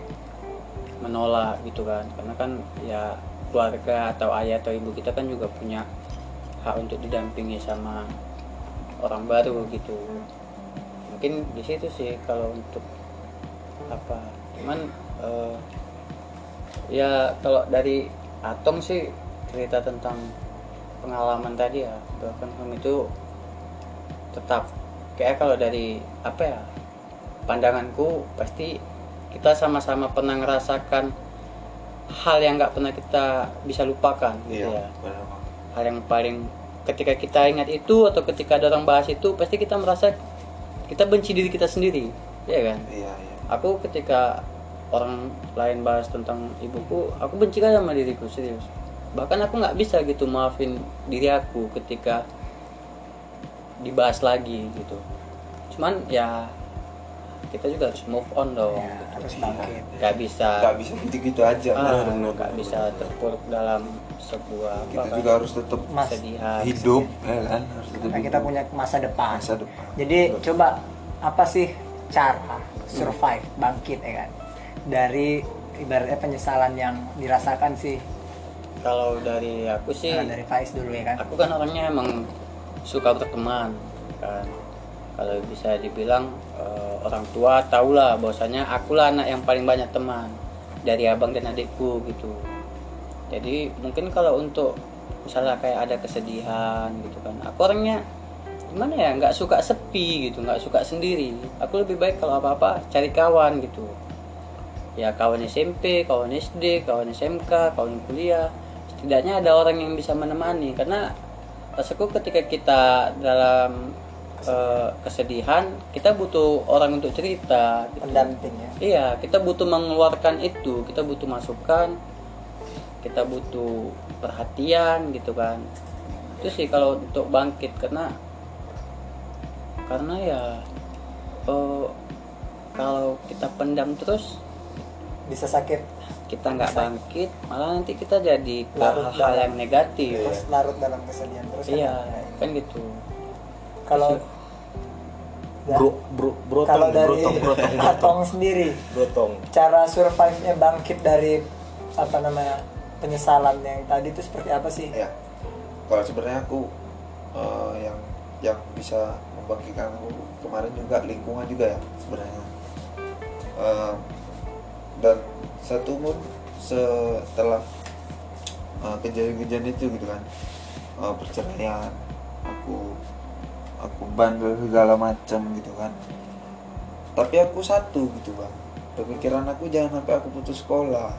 menolak 1.01 1.61
gitu 1.65 1.85
kan. 1.85 2.05
Karena 2.17 2.35
kan 2.37 2.51
ya 2.85 3.17
keluarga 3.51 4.13
atau 4.13 4.35
ayah 4.43 4.59
atau 4.59 4.75
ibu 4.75 4.91
kita 4.93 5.15
kan 5.15 5.27
juga 5.29 5.47
punya 5.49 5.87
hak 6.67 6.83
untuk 6.83 6.99
didampingi 6.99 7.63
sama 7.63 8.05
orang 9.01 9.29
baru 9.29 9.69
gitu. 9.71 9.97
Mungkin 11.15 11.49
di 11.57 11.63
situ 11.65 11.89
sih 11.89 12.17
kalau 12.29 12.53
untuk 12.53 12.83
apa. 13.89 14.21
Cuman 14.57 14.79
eh, 15.23 15.57
ya 16.93 17.35
kalau 17.41 17.67
dari 17.67 18.07
Atom 18.45 18.79
sih 18.79 19.11
cerita 19.51 19.83
tentang 19.83 20.15
pengalaman 21.03 21.57
tadi 21.59 21.83
ya. 21.83 21.97
Broken 22.21 22.51
home 22.61 22.77
itu 22.79 23.09
tetap 24.37 24.69
kayak 25.17 25.41
kalau 25.41 25.57
dari 25.57 25.99
apa 26.21 26.43
ya 26.45 26.61
pandanganku 27.49 28.29
pasti 28.37 28.77
kita 29.33 29.57
sama-sama 29.57 30.13
pernah 30.13 30.37
ngerasakan 30.37 31.11
hal 32.07 32.39
yang 32.39 32.61
nggak 32.61 32.77
pernah 32.77 32.93
kita 32.93 33.51
bisa 33.65 33.83
lupakan 33.83 34.37
gitu 34.47 34.69
ya. 34.71 34.87
iya 34.87 34.87
benar 35.03 35.25
Bang. 35.27 35.43
hal 35.75 35.83
yang 35.89 35.99
paling 36.07 36.37
ketika 36.87 37.19
kita 37.19 37.51
ingat 37.51 37.67
itu 37.67 38.07
atau 38.07 38.23
ketika 38.23 38.61
ada 38.61 38.71
orang 38.71 38.87
bahas 38.87 39.11
itu 39.11 39.35
pasti 39.35 39.59
kita 39.59 39.75
merasa 39.75 40.15
kita 40.87 41.03
benci 41.09 41.35
diri 41.35 41.51
kita 41.51 41.67
sendiri 41.67 42.13
ya 42.47 42.61
kan? 42.63 42.79
Iya 42.89 43.11
iya. 43.11 43.35
Aku 43.51 43.79
ketika 43.83 44.43
orang 44.95 45.31
lain 45.59 45.83
bahas 45.83 46.07
tentang 46.07 46.47
ibuku 46.63 47.11
aku 47.19 47.35
benci 47.39 47.59
kan 47.59 47.75
sama 47.75 47.91
diriku 47.97 48.31
serius. 48.31 48.63
Bahkan 49.19 49.39
aku 49.49 49.59
nggak 49.59 49.77
bisa 49.79 50.03
gitu 50.07 50.29
maafin 50.29 50.79
diri 51.11 51.33
aku 51.33 51.67
ketika 51.75 52.23
dibahas 53.83 54.23
lagi 54.23 54.71
gitu. 54.71 54.99
Cuman 55.75 56.07
ya 56.07 56.47
kita 57.47 57.71
juga 57.71 57.95
harus 57.95 58.03
move 58.11 58.27
on 58.35 58.59
dong 58.59 58.75
ya 58.75 58.91
gitu. 58.91 59.05
harus 59.15 59.33
bangkit 59.39 59.83
nggak 59.99 60.15
bisa. 60.19 60.49
Nggak 60.63 60.77
bisa 60.83 60.93
gitu-gitu 61.07 61.41
aja 61.43 61.71
ah, 61.75 62.03
nggak 62.11 62.53
bisa 62.59 62.79
terpuruk 62.99 63.43
dalam 63.51 63.83
sebuah 64.19 64.75
apa 64.83 64.91
kita 64.91 65.07
kan, 65.07 65.17
juga 65.23 65.31
harus 65.39 65.51
tetap 65.55 65.81
Mas, 65.95 66.11
hidup 66.67 67.05
ya 67.23 67.43
kan? 67.47 67.63
Harus 67.63 67.89
tetap 67.95 68.09
karena 68.11 68.21
kita 68.27 68.39
punya 68.43 68.63
masa 68.75 68.97
depan. 68.99 69.39
Masa 69.39 69.55
depan. 69.59 69.85
Jadi 69.99 70.19
Betul. 70.31 70.43
coba 70.53 70.67
apa 71.23 71.45
sih 71.47 71.67
cara 72.11 72.59
survive 72.87 73.47
bangkit 73.59 73.99
ya 73.99 74.15
kan 74.23 74.31
dari 74.87 75.43
ibaratnya 75.77 76.17
penyesalan 76.17 76.73
yang 76.79 76.97
dirasakan 77.19 77.75
sih. 77.77 77.99
Kalau 78.81 79.19
dari 79.19 79.67
aku 79.67 79.91
sih 79.91 80.15
Nah, 80.15 80.23
dari 80.23 80.47
Faiz 80.47 80.71
dulu 80.71 80.95
ya 80.95 81.03
kan? 81.13 81.17
aku 81.27 81.35
kan 81.35 81.51
orangnya 81.51 81.91
emang 81.91 82.23
suka 82.87 83.13
berteman 83.13 83.75
kan. 84.23 84.47
Kalau 85.17 85.43
bisa 85.51 85.81
dibilang 85.81 86.31
eh, 86.61 86.95
orang 87.03 87.25
tua 87.35 87.65
tahulah 87.67 88.15
bahwasanya 88.21 88.69
akulah 88.69 89.11
anak 89.11 89.27
yang 89.27 89.43
paling 89.43 89.67
banyak 89.67 89.91
teman 89.91 90.31
dari 90.87 91.11
abang 91.11 91.35
dan 91.35 91.51
adikku 91.51 91.99
gitu. 92.07 92.31
Jadi 93.27 93.75
mungkin 93.83 94.15
kalau 94.15 94.39
untuk 94.39 94.79
misalnya 95.27 95.59
kayak 95.59 95.91
ada 95.91 95.97
kesedihan 95.99 96.87
gitu 97.03 97.19
kan 97.27 97.35
aku 97.43 97.67
orangnya 97.67 97.99
gimana 98.71 98.95
ya 98.95 99.11
nggak 99.19 99.35
suka 99.35 99.59
sepi 99.59 100.31
gitu 100.31 100.47
nggak 100.47 100.63
suka 100.63 100.87
sendiri. 100.87 101.35
Aku 101.59 101.83
lebih 101.83 101.99
baik 101.99 102.23
kalau 102.23 102.39
apa 102.39 102.55
apa 102.55 102.71
cari 102.87 103.11
kawan 103.11 103.59
gitu 103.67 103.83
ya 104.97 105.13
kawan 105.13 105.45
SMP 105.45 106.09
kawan 106.09 106.33
SD 106.33 106.89
kawan 106.89 107.13
SMK 107.13 107.77
kawan 107.77 108.01
kuliah. 108.09 108.49
Setidaknya 108.97 109.45
ada 109.45 109.53
orang 109.55 109.77
yang 109.77 109.93
bisa 109.93 110.17
menemani. 110.17 110.73
Karena 110.73 111.13
rasaku 111.77 112.09
ketika 112.17 112.41
kita 112.49 112.83
dalam 113.21 113.93
eh, 114.49 114.89
kesedihan 115.05 115.69
kita 115.93 116.17
butuh 116.17 116.65
orang 116.65 116.97
untuk 116.97 117.13
cerita 117.13 117.85
gitu. 117.93 118.09
pendamping 118.09 118.55
ya. 118.57 118.71
Iya, 118.81 119.07
kita 119.21 119.41
butuh 119.45 119.69
mengeluarkan 119.69 120.41
itu, 120.41 120.83
kita 120.89 121.05
butuh 121.05 121.29
masukan, 121.29 121.93
kita 123.05 123.23
butuh 123.29 123.93
perhatian 124.25 125.13
gitu 125.13 125.37
kan. 125.37 125.61
Itu 126.41 126.49
sih 126.49 126.67
kalau 126.73 126.97
untuk 126.97 127.29
bangkit. 127.29 127.77
Karena 127.77 128.09
karena 129.87 130.15
ya 130.19 130.43
eh, 131.47 131.87
kalau 132.77 133.17
kita 133.29 133.49
pendam 133.57 133.93
terus 133.97 134.41
bisa 135.27 135.47
sakit. 135.47 135.81
Kita 136.27 136.51
nggak 136.51 136.75
bangkit, 136.75 137.31
malah 137.47 137.79
nanti 137.79 137.95
kita 137.95 138.19
jadi 138.19 138.67
Larut 138.75 139.11
hal-hal 139.11 139.15
dalam- 139.15 139.43
yang 139.43 139.55
negatif. 139.57 140.11
terus 140.19 140.43
larut 140.47 140.75
dalam 140.77 140.99
kesedihan 141.07 141.47
terus 141.47 141.67
kan? 141.67 141.77
Iya, 141.79 141.95
ya. 141.95 142.23
kan 142.37 142.49
gitu. 142.53 142.81
kalau 143.85 144.19
bro 145.67 145.91
bro 146.15 146.31
brotong 146.47 146.67
kalau 146.69 146.89
dari 146.91 147.11
brotong 147.23 147.37
brotong 147.43 147.71
brotong. 147.75 147.91
Atong 147.91 148.19
sendiri 148.25 148.69
brotong. 148.91 149.31
cara 149.51 149.83
survive-nya 149.85 150.55
bangkit 150.55 150.99
dari 151.03 151.43
apa 151.95 152.17
namanya 152.19 152.63
penyesalan 152.97 153.59
yang 153.63 153.83
tadi 153.85 154.11
itu 154.11 154.23
seperti 154.23 154.49
apa 154.49 154.69
sih? 154.71 154.91
Ya 154.91 155.11
kalau 155.87 156.03
sebenarnya 156.03 156.43
aku 156.43 156.71
eh, 157.35 157.73
yang 157.83 157.99
yang 158.43 158.59
bisa 158.75 159.15
membangkitkan 159.35 159.91
aku 159.93 160.07
kemarin 160.41 160.71
juga 160.71 161.03
lingkungan 161.03 161.47
juga 161.47 161.67
ya 161.75 161.79
sebenarnya. 161.99 162.43
Eh, 163.57 163.93
dan 165.01 165.17
satu 165.61 165.99
pun 166.01 166.17
setelah 166.61 167.61
eh, 168.81 168.97
kejadian-kejadian 169.05 169.73
itu 169.73 169.85
gitu 169.93 170.07
kan. 170.09 170.23
Eh, 170.97 171.15
perceraian 171.21 171.93
aku 172.47 172.97
aku 173.77 174.03
bandel 174.17 174.57
segala 174.57 174.97
macam 174.97 175.41
gitu 175.57 175.73
kan. 175.77 175.93
Tapi 177.17 177.37
aku 177.41 177.61
satu 177.61 178.09
gitu 178.21 178.33
bang. 178.37 178.55
Pemikiran 178.97 179.45
aku 179.45 179.69
jangan 179.69 180.01
sampai 180.01 180.15
aku 180.17 180.29
putus 180.33 180.65
sekolah. 180.65 181.13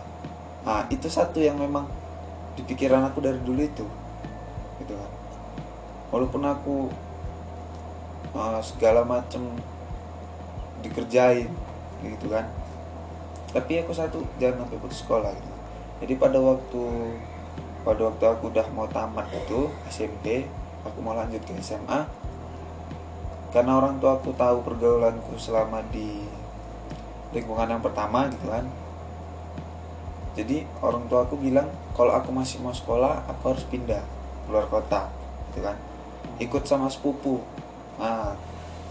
Nah 0.65 0.85
itu 0.89 1.05
satu 1.09 1.37
yang 1.37 1.61
memang 1.61 1.85
di 2.57 2.65
pikiran 2.65 3.05
aku 3.05 3.21
dari 3.21 3.37
dulu 3.41 3.61
itu 3.61 3.85
gitu 4.81 4.93
kan. 4.93 5.11
Walaupun 6.09 6.41
aku 6.41 6.75
uh, 8.33 8.61
segala 8.65 9.05
macam 9.05 9.53
dikerjain 10.81 11.49
gitu 12.05 12.29
kan 12.29 12.45
tapi 13.57 13.81
aku 13.81 13.89
satu 13.89 14.21
jangan 14.37 14.69
sampai 14.69 14.77
putus 14.77 15.01
sekolah 15.01 15.33
gitu. 15.33 15.51
Jadi 16.05 16.13
pada 16.21 16.37
waktu 16.37 16.85
pada 17.81 18.01
waktu 18.05 18.23
aku 18.29 18.53
udah 18.53 18.69
mau 18.69 18.85
tamat 18.85 19.25
itu 19.33 19.73
SMP 19.89 20.45
aku 20.85 21.01
mau 21.01 21.17
lanjut 21.17 21.41
ke 21.41 21.57
SMA 21.57 22.05
karena 23.49 23.81
orang 23.81 23.97
tua 23.97 24.21
aku 24.21 24.29
tahu 24.37 24.61
pergaulanku 24.61 25.41
selama 25.41 25.81
di 25.89 26.21
lingkungan 27.33 27.65
yang 27.65 27.81
pertama 27.81 28.29
gitu 28.29 28.45
kan. 28.45 28.69
Jadi 30.37 30.61
orang 30.85 31.09
tua 31.09 31.25
aku 31.25 31.33
bilang 31.41 31.65
kalau 31.97 32.13
aku 32.13 32.29
masih 32.29 32.61
mau 32.61 32.77
sekolah 32.77 33.25
aku 33.25 33.57
harus 33.57 33.65
pindah 33.65 34.05
keluar 34.45 34.69
kota 34.69 35.09
gitu 35.49 35.65
kan. 35.65 35.73
Ikut 36.37 36.61
sama 36.69 36.93
sepupu. 36.93 37.41
Nah 37.97 38.37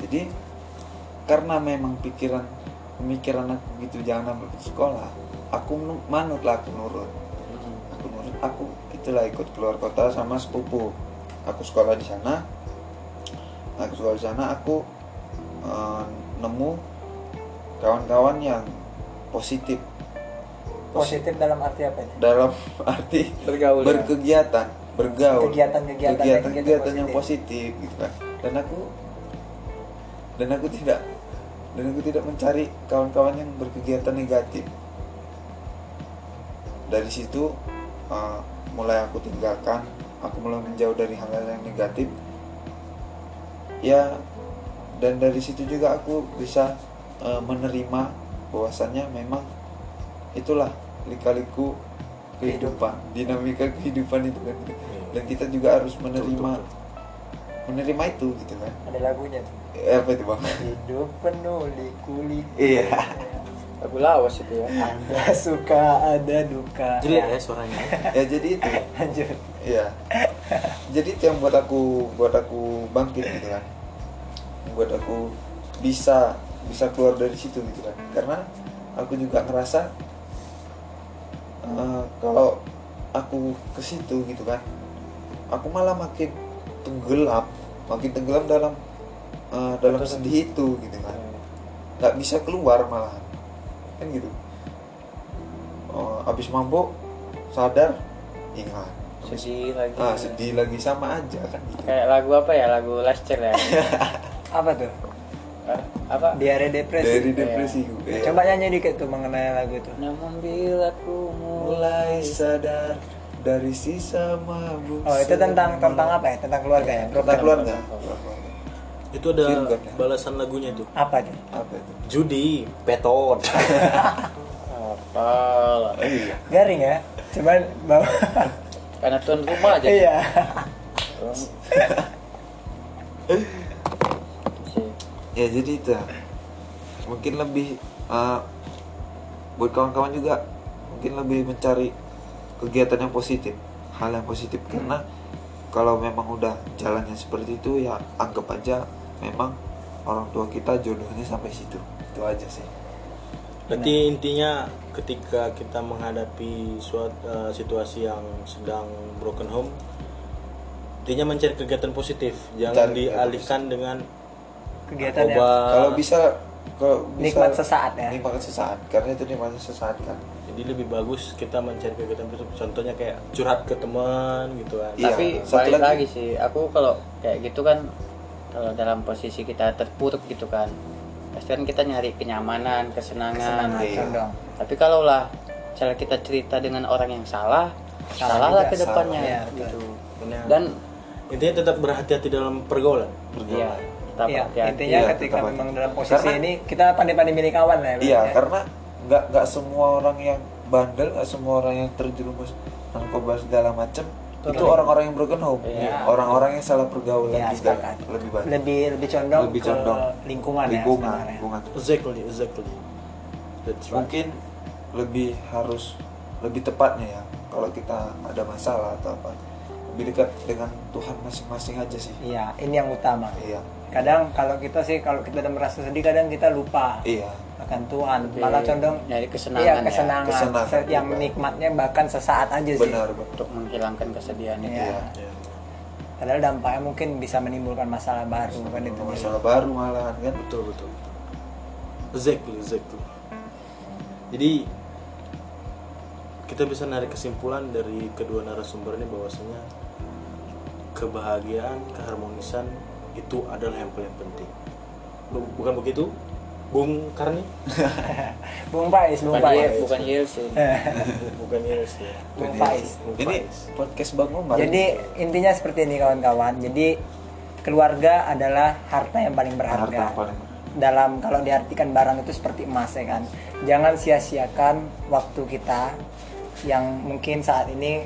jadi 0.03 0.27
karena 1.31 1.63
memang 1.63 2.03
pikiran 2.03 2.43
pemikiran 2.97 3.47
aku 3.51 3.69
gitu 3.81 3.97
jangan 4.03 4.33
sampai 4.33 4.47
putus 4.49 4.67
sekolah. 4.69 5.09
Aku 5.53 5.73
nu- 5.77 6.05
manut 6.07 6.41
lah 6.41 6.59
aku 6.59 6.71
nurut. 6.71 7.11
Aku 7.93 8.07
nurut. 8.09 8.35
Aku 8.41 8.63
itulah 8.93 9.25
ikut 9.25 9.47
keluar 9.53 9.77
kota 9.77 10.09
sama 10.09 10.37
sepupu. 10.37 10.91
Aku 11.45 11.63
sekolah 11.63 11.95
di 11.95 12.03
sana. 12.03 12.43
Aku 13.77 13.93
sekolah 13.95 14.15
di 14.15 14.25
sana 14.25 14.51
aku 14.51 14.83
eh, 15.63 16.05
nemu 16.39 16.71
kawan-kawan 17.79 18.37
yang 18.39 18.65
positif. 19.29 19.79
Positif 20.91 21.37
dalam 21.37 21.61
arti 21.61 21.85
apa 21.85 22.01
ini 22.01 22.13
dalam 22.17 22.49
arti 22.89 23.29
Bergaul, 23.45 23.81
ya. 23.81 23.87
berkegiatan 23.87 24.67
bergaul. 24.97 25.45
Kegiatan-kegiatan- 25.47 26.17
kegiatan, 26.17 26.41
kegiatan 26.43 26.53
kegiatan 26.57 26.93
yang 26.97 27.09
positif. 27.13 27.69
positif 27.69 27.85
gitu 27.85 27.97
kan. 28.01 28.13
Dan 28.41 28.53
aku 28.57 28.79
dan 30.37 30.49
aku 30.51 30.67
tidak 30.73 31.01
dan 31.77 31.93
aku 31.93 32.01
tidak 32.09 32.25
mencari 32.25 32.73
kawan-kawan 32.89 33.37
yang 33.37 33.53
berkegiatan 33.61 34.17
negatif. 34.17 34.65
Dari 36.89 37.11
situ 37.13 37.53
uh, 38.09 38.41
mulai 38.73 39.05
aku 39.05 39.21
tinggalkan. 39.21 39.85
Aku 40.25 40.41
mulai 40.41 40.65
menjauh 40.65 40.97
dari 40.97 41.13
hal-hal 41.13 41.45
yang 41.45 41.61
negatif. 41.61 42.09
Ya 43.85 44.17
dan 44.97 45.21
dari 45.21 45.37
situ 45.45 45.69
juga 45.69 46.01
aku 46.01 46.25
bisa 46.41 46.81
uh, 47.21 47.45
menerima 47.45 48.09
bahwasannya 48.49 49.13
memang 49.13 49.45
itulah 50.33 50.73
lika-liku 51.05 51.77
kehidupan 52.41 52.97
dinamika 53.13 53.69
kehidupan 53.69 54.33
itu 54.33 54.41
kan. 54.41 54.57
Dan 55.13 55.23
kita 55.29 55.45
juga 55.53 55.77
harus 55.77 55.93
menerima 56.01 56.57
menerima 57.69 58.03
itu 58.17 58.33
gitu 58.41 58.55
kan. 58.57 58.73
Ada 58.89 59.13
lagunya 59.13 59.45
tuh 59.45 59.66
Eh, 59.79 59.95
apa 59.95 60.09
itu 60.11 60.25
bang 60.25 60.41
hidup 60.63 61.09
penuh 61.21 61.69
liku-liku 61.69 62.55
Iya. 62.57 62.87
Lagu 63.77 63.97
lawas 64.01 64.41
itu 64.41 64.55
ya. 64.57 64.67
ada 64.73 65.21
suka 65.45 65.85
ada 66.17 66.39
duka 66.45 66.97
jelek 67.05 67.25
ya 67.29 67.39
suaranya 67.39 67.77
ya 68.11 68.23
jadi 68.25 68.49
itu 68.57 68.71
lanjut 68.97 69.29
Iya. 69.61 69.85
Jadi 70.91 71.09
itu 71.13 71.23
yang 71.23 71.37
buat 71.37 71.53
aku 71.53 72.09
buat 72.15 72.31
aku 72.31 72.87
bangkit 72.91 73.27
gitu 73.27 73.49
kan. 73.51 73.65
Buat 74.73 74.95
aku 74.95 75.35
bisa 75.79 76.39
bisa 76.67 76.87
keluar 76.91 77.15
dari 77.15 77.35
situ 77.35 77.59
gitu 77.59 77.81
kan. 77.83 77.95
Karena 78.15 78.37
aku 78.95 79.13
juga 79.15 79.43
ngerasa 79.43 79.91
eh, 81.67 82.03
kalau 82.19 82.63
aku 83.11 83.53
ke 83.75 83.83
situ 83.83 84.23
gitu 84.25 84.43
kan, 84.45 84.61
aku 85.49 85.67
malah 85.69 85.97
makin 85.97 86.31
tenggelam, 86.81 87.45
makin 87.89 88.11
tenggelam 88.13 88.45
dalam 88.47 88.73
eh, 89.49 89.75
dalam 89.77 90.01
sedih 90.01 90.47
itu 90.47 90.67
gitu 90.77 90.99
kan. 90.99 91.17
nggak 91.97 92.15
bisa 92.17 92.37
keluar 92.41 92.85
malahan 92.85 93.23
kan 93.97 94.07
gitu. 94.09 94.29
Oh, 95.89 96.21
abis 96.25 96.49
mabuk 96.49 96.93
sadar 97.51 97.97
ingat 98.53 98.91
Sedih 99.25 99.73
lagi. 99.73 99.97
ah 99.97 100.15
sedih 100.15 100.55
lagi 100.55 100.77
sama 100.77 101.17
aja 101.17 101.41
kan 101.47 101.59
gitu 101.67 101.83
Kayak 101.83 102.07
lagu 102.07 102.31
apa 102.33 102.53
ya? 102.53 102.67
Lagu 102.69 103.01
Lascer 103.01 103.41
ya. 103.41 103.55
apa 104.59 104.71
tuh 104.73 104.93
Eh, 105.67 105.83
apa? 106.07 106.39
diare 106.39 106.71
depresi 106.71 107.11
dari 107.11 107.33
depresi 107.33 107.81
gue 107.83 108.23
coba 108.23 108.47
nyanyi 108.47 108.79
dikit 108.79 108.95
tuh 108.97 109.11
mengenai 109.11 109.51
lagu 109.53 109.75
itu 109.75 109.91
Namun 109.99 110.39
bila 110.39 110.95
ku 111.01 111.35
mulai 111.35 112.23
sadar 112.23 112.95
dari 113.43 113.73
sisa 113.73 114.39
mabuk 114.39 115.03
oh 115.03 115.17
itu 115.17 115.35
tentang 115.35 115.75
tentang 115.77 116.09
apa 116.13 116.27
ya 116.29 116.37
tentang 116.39 116.61
keluarga 116.63 116.93
ya 116.93 117.05
tentang 117.09 117.19
Program. 117.19 117.39
keluarga 117.41 117.75
itu 119.17 119.29
ada 119.33 119.45
kan, 119.49 119.81
ya? 119.81 119.93
balasan 119.97 120.35
lagunya 120.37 120.71
tuh 120.77 120.85
apa 120.93 121.25
tuh 121.25 121.37
apa 121.51 121.73
itu? 121.73 121.93
Judi 122.07 122.69
petot 122.85 123.41
apa 124.77 125.29
lah. 125.81 125.95
iya. 126.05 126.37
Garing 126.53 126.81
ya? 126.81 126.97
Cuman 127.33 127.65
bawa 127.89 128.09
Karena 129.01 129.19
tuan 129.21 129.41
rumah 129.45 129.77
aja. 129.77 129.87
iya. 129.89 130.17
Ya 135.37 135.47
jadi 135.53 135.73
itu. 135.77 135.93
Mungkin 137.07 137.33
lebih 137.37 137.77
uh, 138.09 138.41
buat 139.61 139.71
kawan-kawan 139.73 140.17
juga 140.17 140.43
mungkin 140.93 141.13
lebih 141.17 141.41
mencari 141.53 141.93
kegiatan 142.61 143.09
yang 143.09 143.13
positif 143.13 143.53
hal 144.01 144.13
yang 144.17 144.25
positif. 144.25 144.61
Karena 144.69 145.05
kalau 145.73 146.01
memang 146.01 146.25
udah 146.41 146.57
jalannya 146.81 147.13
seperti 147.13 147.61
itu 147.61 147.85
ya 147.85 148.01
anggap 148.17 148.49
aja 148.49 148.89
memang 149.21 149.53
orang 150.07 150.27
tua 150.31 150.47
kita 150.47 150.79
jodohnya 150.81 151.25
sampai 151.27 151.51
situ 151.51 151.79
itu 152.01 152.21
aja 152.23 152.47
sih 152.47 152.67
Berarti 153.67 154.15
intinya 154.15 154.71
ketika 154.95 155.51
kita 155.59 155.83
menghadapi 155.83 156.79
suatu 156.79 157.19
eh, 157.27 157.51
situasi 157.51 158.07
yang 158.07 158.23
sedang 158.47 158.87
broken 159.19 159.51
home, 159.51 159.71
intinya 161.03 161.35
mencari 161.35 161.59
kegiatan 161.59 161.91
positif, 161.91 162.39
jangan 162.55 162.95
Mencari 162.95 162.95
kegiatan 162.95 163.11
dialihkan 163.11 163.61
dengan 163.67 163.97
kegiatan 164.87 165.25
yang 165.35 165.43
kalau 165.43 165.91
bisa 165.99 166.19
kalau 166.79 166.97
bisa 167.19 167.27
Nikmat 167.27 167.53
sesaat 167.59 167.93
ya? 167.99 168.09
nikmat 168.15 168.39
sesaat 168.39 168.79
karena 168.87 169.11
itu 169.19 169.25
nikmat 169.27 169.51
sesaat 169.59 169.97
kan 170.07 170.19
Jadi 170.47 170.63
lebih 170.73 170.87
bagus 170.87 171.35
kita 171.35 171.59
mencari 171.59 171.93
kegiatan 171.99 172.27
positif. 172.31 172.49
Contohnya 172.55 172.95
kayak 172.95 173.19
curhat 173.35 173.67
ke 173.67 173.75
teman 173.77 174.55
gitu 174.63 174.79
kan. 174.79 174.95
Iya, 174.95 175.11
Tapi 175.11 175.27
satu 175.43 175.59
balik 175.59 175.73
lagi. 175.75 175.83
lagi. 175.83 176.07
sih, 176.07 176.29
aku 176.39 176.71
kalau 176.71 176.95
kayak 177.19 177.51
gitu 177.51 177.67
kan 177.67 177.83
kalau 178.57 178.73
dalam 178.73 179.05
posisi 179.05 179.45
kita 179.45 179.77
terpuruk 179.77 180.25
gitu 180.27 180.49
kan, 180.49 180.73
pasti 181.31 181.53
kan 181.53 181.63
kita 181.63 181.85
nyari 181.85 182.17
kenyamanan, 182.17 182.89
kesenangan. 182.91 183.37
Kesenangan, 183.37 183.85
Iya. 183.85 183.97
condong. 184.01 184.31
Tapi 184.57 184.75
kalau 184.75 185.05
lah 185.05 185.29
misalnya 185.71 185.93
kita 185.95 186.17
cerita 186.25 186.57
dengan 186.57 186.89
orang 186.89 187.13
yang 187.13 187.25
salah, 187.29 187.69
salah 188.17 188.49
lah 188.49 188.65
ke 188.65 188.81
depannya 188.81 189.21
Salah. 189.21 189.29
Iya, 189.29 189.41
gitu 189.53 189.81
Benar. 190.25 190.43
dan 190.49 190.63
intinya 191.29 191.55
tetap 191.61 191.77
berhati-hati 191.77 192.29
dalam 192.31 192.65
pergaulan 192.65 193.11
ya 193.45 193.77
tetap 194.09 194.27
Iya, 194.27 194.43
hati-hati. 194.49 194.71
intinya 194.73 194.97
Iya, 194.97 195.09
ketika 195.13 195.37
tetap 195.37 195.49
memang 195.53 195.69
hati. 195.69 195.77
dalam 195.77 195.91
posisi 195.93 196.15
Karena- 196.17 196.39
ini 196.41 196.51
kita 196.65 196.85
pandai-pandai 196.97 197.35
milih 197.37 197.53
kawan 197.53 197.79
lah 197.85 197.91
ya. 197.93 197.99
Iya, 198.01 198.21
ya. 198.23 198.33
karena 198.33 198.61
nggak 199.05 199.23
nggak 199.29 199.47
semua 199.47 199.87
orang 200.01 200.17
yang 200.19 200.41
bandel, 200.67 201.09
nggak 201.13 201.29
semua 201.29 201.55
orang 201.61 201.75
yang 201.77 201.91
terjerumus 201.93 202.51
narkoba 202.91 203.33
segala 203.37 203.71
macam 203.71 204.07
itu 204.47 204.65
orang-orang 204.65 205.03
yang 205.05 205.15
broken 205.15 205.41
home, 205.41 205.63
Iya. 205.63 206.07
orang-orang 206.07 206.51
yang 206.55 206.65
salah 206.65 206.87
pergaulan 206.87 207.35
Iya, 207.35 207.51
juga. 207.53 207.73
lebih 208.07 208.29
banyak. 208.31 208.49
lebih 208.49 208.81
lebih 208.95 209.09
condong 209.11 209.45
Lebih 209.51 209.61
ke 209.61 209.69
condong. 209.69 209.99
lingkungan, 210.25 210.67
lingkungan, 210.69 211.19
ya 211.19 211.31
lingkungan. 211.35 211.61
exactly 211.75 212.21
exactly. 212.23 212.67
That's 213.65 213.87
right. 213.91 213.97
Mungkin 213.99 214.27
lebih 214.95 215.29
harus 215.51 215.99
lebih 216.39 216.63
tepatnya 216.63 217.07
ya 217.11 217.23
kalau 217.49 217.69
kita 217.69 217.99
ada 218.23 218.43
masalah 218.45 218.95
atau 218.97 219.13
apa 219.13 219.35
lebih 219.93 220.13
dekat 220.13 220.29
dengan 220.45 220.69
Tuhan 220.93 221.17
masing-masing 221.21 221.77
aja 221.77 221.99
sih. 221.99 222.13
Iya, 222.21 222.53
ini 222.59 222.77
yang 222.77 222.89
utama. 222.89 223.33
Iya, 223.41 223.65
Kadang 223.89 224.29
kalau 224.31 224.61
kita 224.61 224.85
sih 224.85 225.01
kalau 225.01 225.25
kita 225.25 225.41
udah 225.41 225.53
merasa 225.53 225.81
sedih 225.81 226.05
kadang 226.05 226.29
kita 226.29 226.53
lupa. 226.53 227.01
Iya, 227.01 227.33
akan 227.59 227.81
Tuhan, 227.87 228.21
Lebih 228.27 228.41
malah 228.41 228.61
condong 228.61 228.97
nyari 229.07 229.27
kesenangan 229.27 229.65
iya, 229.65 229.75
ya. 229.75 229.83
kesenangan, 229.83 230.29
Kesenangan 230.29 230.67
Se- 230.69 230.89
yang 230.89 231.07
juga. 231.07 231.19
nikmatnya 231.19 231.69
bahkan 231.73 232.05
sesaat 232.07 232.49
aja 232.51 232.69
sih. 232.69 232.83
benar 232.83 233.09
untuk 233.11 233.49
menghilangkan 233.49 234.09
kesedihan 234.13 234.61
itu 234.61 234.77
Iya. 234.77 235.01
Ya. 235.17 235.31
Padahal 236.17 236.41
dampaknya 236.43 236.81
mungkin 236.83 237.09
bisa 237.17 237.37
menimbulkan 237.39 237.85
masalah 237.87 238.25
baru 238.25 238.61
kan 238.67 238.83
itu. 238.83 239.01
Masalah 239.01 239.37
baru 239.39 239.69
malahan 239.69 240.15
kan. 240.17 240.33
betul 240.39 240.63
betul 240.67 240.89
exactly 242.11 242.57
exactly 242.57 243.01
jadi 244.27 244.65
kita 246.47 246.65
bisa 246.65 246.85
narik 246.85 247.11
kesimpulan 247.11 247.69
dari 247.69 248.09
kedua 248.13 248.41
narasumber 248.41 248.95
ini 248.95 249.05
bahwasanya 249.05 249.61
kebahagiaan 250.93 251.77
keharmonisan 251.93 252.65
itu 253.13 253.45
adalah 253.47 253.77
yang 253.77 253.93
paling 253.93 254.13
penting 254.15 254.49
Bu- 255.29 255.53
bukan 255.55 255.75
begitu 255.75 256.09
Bung 256.75 257.15
Karni 257.15 257.43
Bung 258.75 258.91
Pais, 258.91 259.23
Bung 259.23 259.39
bukan 259.39 259.43
Pais. 259.47 259.79
bukan 259.79 260.01
sih 260.27 260.47
bukan 261.41 261.61
ya 261.63 261.77
Bung 262.37 262.55
Pais. 262.59 262.89
Faiz. 263.17 263.57
podcast 263.79 264.13
Bang 264.19 264.33
Umar. 264.35 264.59
Jadi 264.59 264.99
intinya 265.17 265.55
seperti 265.55 265.87
ini 265.87 265.97
kawan-kawan. 266.03 266.59
Jadi 266.61 266.99
keluarga 267.63 268.29
adalah 268.29 268.77
harta 268.91 269.19
yang 269.23 269.35
paling 269.35 269.55
berharga. 269.55 269.87
Harta 269.87 269.97
yang 269.97 270.19
paling 270.19 270.39
Dalam 270.77 271.11
kalau 271.25 271.41
diartikan 271.41 271.97
barang 271.97 272.27
itu 272.27 272.33
seperti 272.37 272.69
emas 272.69 272.93
ya 272.93 273.05
kan. 273.09 273.23
Jangan 273.65 273.97
sia-siakan 273.97 274.77
waktu 275.09 275.41
kita 275.49 275.97
yang 276.69 277.01
mungkin 277.01 277.41
saat 277.41 277.73
ini 277.73 278.05